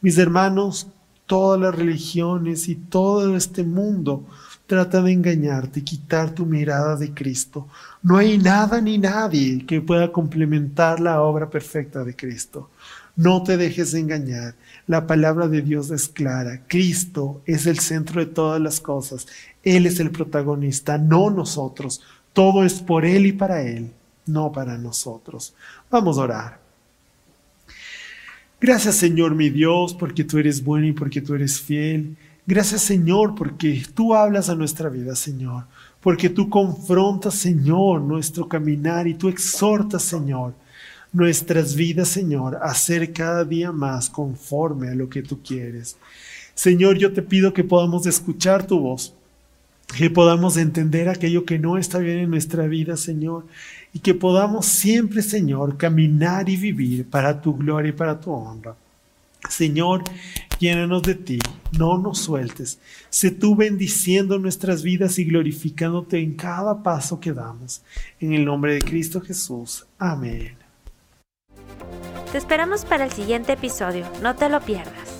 Mis 0.01 0.17
hermanos, 0.17 0.87
todas 1.25 1.59
las 1.61 1.73
religiones 1.73 2.67
y 2.67 2.75
todo 2.75 3.35
este 3.37 3.63
mundo 3.63 4.25
trata 4.67 5.01
de 5.01 5.13
engañarte, 5.13 5.83
quitar 5.83 6.29
tu 6.31 6.45
mirada 6.45 6.95
de 6.95 7.13
Cristo. 7.13 7.67
No 8.03 8.17
hay 8.17 8.37
nada 8.37 8.81
ni 8.81 8.97
nadie 8.97 9.65
que 9.65 9.81
pueda 9.81 10.11
complementar 10.11 10.99
la 10.99 11.21
obra 11.21 11.49
perfecta 11.49 12.03
de 12.03 12.15
Cristo. 12.15 12.69
No 13.19 13.43
te 13.43 13.57
dejes 13.57 13.93
engañar. 13.95 14.55
La 14.87 15.05
palabra 15.05 15.49
de 15.49 15.61
Dios 15.61 15.91
es 15.91 16.07
clara. 16.07 16.61
Cristo 16.67 17.41
es 17.45 17.65
el 17.65 17.79
centro 17.79 18.21
de 18.21 18.31
todas 18.31 18.61
las 18.61 18.79
cosas. 18.79 19.27
Él 19.61 19.85
es 19.87 19.99
el 19.99 20.09
protagonista, 20.09 20.97
no 20.97 21.29
nosotros. 21.29 22.01
Todo 22.31 22.63
es 22.63 22.75
por 22.75 23.03
Él 23.03 23.25
y 23.25 23.33
para 23.33 23.61
Él, 23.61 23.91
no 24.25 24.53
para 24.53 24.77
nosotros. 24.77 25.53
Vamos 25.91 26.17
a 26.17 26.21
orar. 26.21 26.61
Gracias 28.61 28.95
Señor 28.95 29.35
mi 29.35 29.49
Dios, 29.49 29.93
porque 29.93 30.23
tú 30.23 30.37
eres 30.37 30.63
bueno 30.63 30.87
y 30.87 30.93
porque 30.93 31.19
tú 31.19 31.35
eres 31.35 31.59
fiel. 31.59 32.15
Gracias 32.47 32.83
Señor 32.83 33.35
porque 33.35 33.83
tú 33.93 34.15
hablas 34.15 34.47
a 34.47 34.55
nuestra 34.55 34.87
vida, 34.87 35.13
Señor, 35.17 35.65
porque 35.99 36.29
tú 36.29 36.49
confrontas, 36.49 37.33
Señor, 37.33 37.99
nuestro 37.99 38.47
caminar 38.47 39.09
y 39.09 39.15
tú 39.15 39.27
exhortas, 39.27 40.03
Señor, 40.03 40.53
nuestras 41.11 41.75
vidas, 41.75 42.09
Señor, 42.09 42.59
a 42.61 42.73
ser 42.73 43.11
cada 43.13 43.43
día 43.43 43.71
más 43.71 44.09
conforme 44.09 44.89
a 44.89 44.95
lo 44.95 45.09
que 45.09 45.23
tú 45.23 45.41
quieres. 45.41 45.97
Señor, 46.53 46.97
yo 46.97 47.13
te 47.13 47.21
pido 47.21 47.53
que 47.53 47.63
podamos 47.63 48.05
escuchar 48.05 48.67
tu 48.67 48.79
voz, 48.79 49.13
que 49.97 50.09
podamos 50.09 50.57
entender 50.57 51.09
aquello 51.09 51.45
que 51.45 51.57
no 51.57 51.77
está 51.77 51.99
bien 51.99 52.19
en 52.19 52.29
nuestra 52.29 52.67
vida, 52.67 52.97
Señor, 52.97 53.45
y 53.93 53.99
que 53.99 54.13
podamos 54.13 54.65
siempre, 54.65 55.21
Señor, 55.21 55.77
caminar 55.77 56.49
y 56.49 56.57
vivir 56.57 57.09
para 57.09 57.41
tu 57.41 57.55
gloria 57.55 57.89
y 57.89 57.93
para 57.93 58.19
tu 58.19 58.31
honra. 58.31 58.75
Señor, 59.47 60.03
llénanos 60.59 61.01
de 61.03 61.15
ti, 61.15 61.39
no 61.77 61.97
nos 61.97 62.19
sueltes. 62.19 62.77
Sé 63.09 63.31
tú 63.31 63.55
bendiciendo 63.55 64.37
nuestras 64.37 64.83
vidas 64.83 65.17
y 65.17 65.23
glorificándote 65.23 66.19
en 66.19 66.35
cada 66.35 66.83
paso 66.83 67.19
que 67.19 67.31
damos. 67.31 67.81
En 68.19 68.33
el 68.33 68.43
nombre 68.43 68.73
de 68.73 68.81
Cristo 68.81 69.21
Jesús. 69.21 69.85
Amén. 69.97 70.58
Te 72.31 72.37
esperamos 72.37 72.85
para 72.85 73.05
el 73.05 73.11
siguiente 73.11 73.53
episodio, 73.53 74.05
no 74.21 74.35
te 74.35 74.49
lo 74.49 74.61
pierdas. 74.61 75.18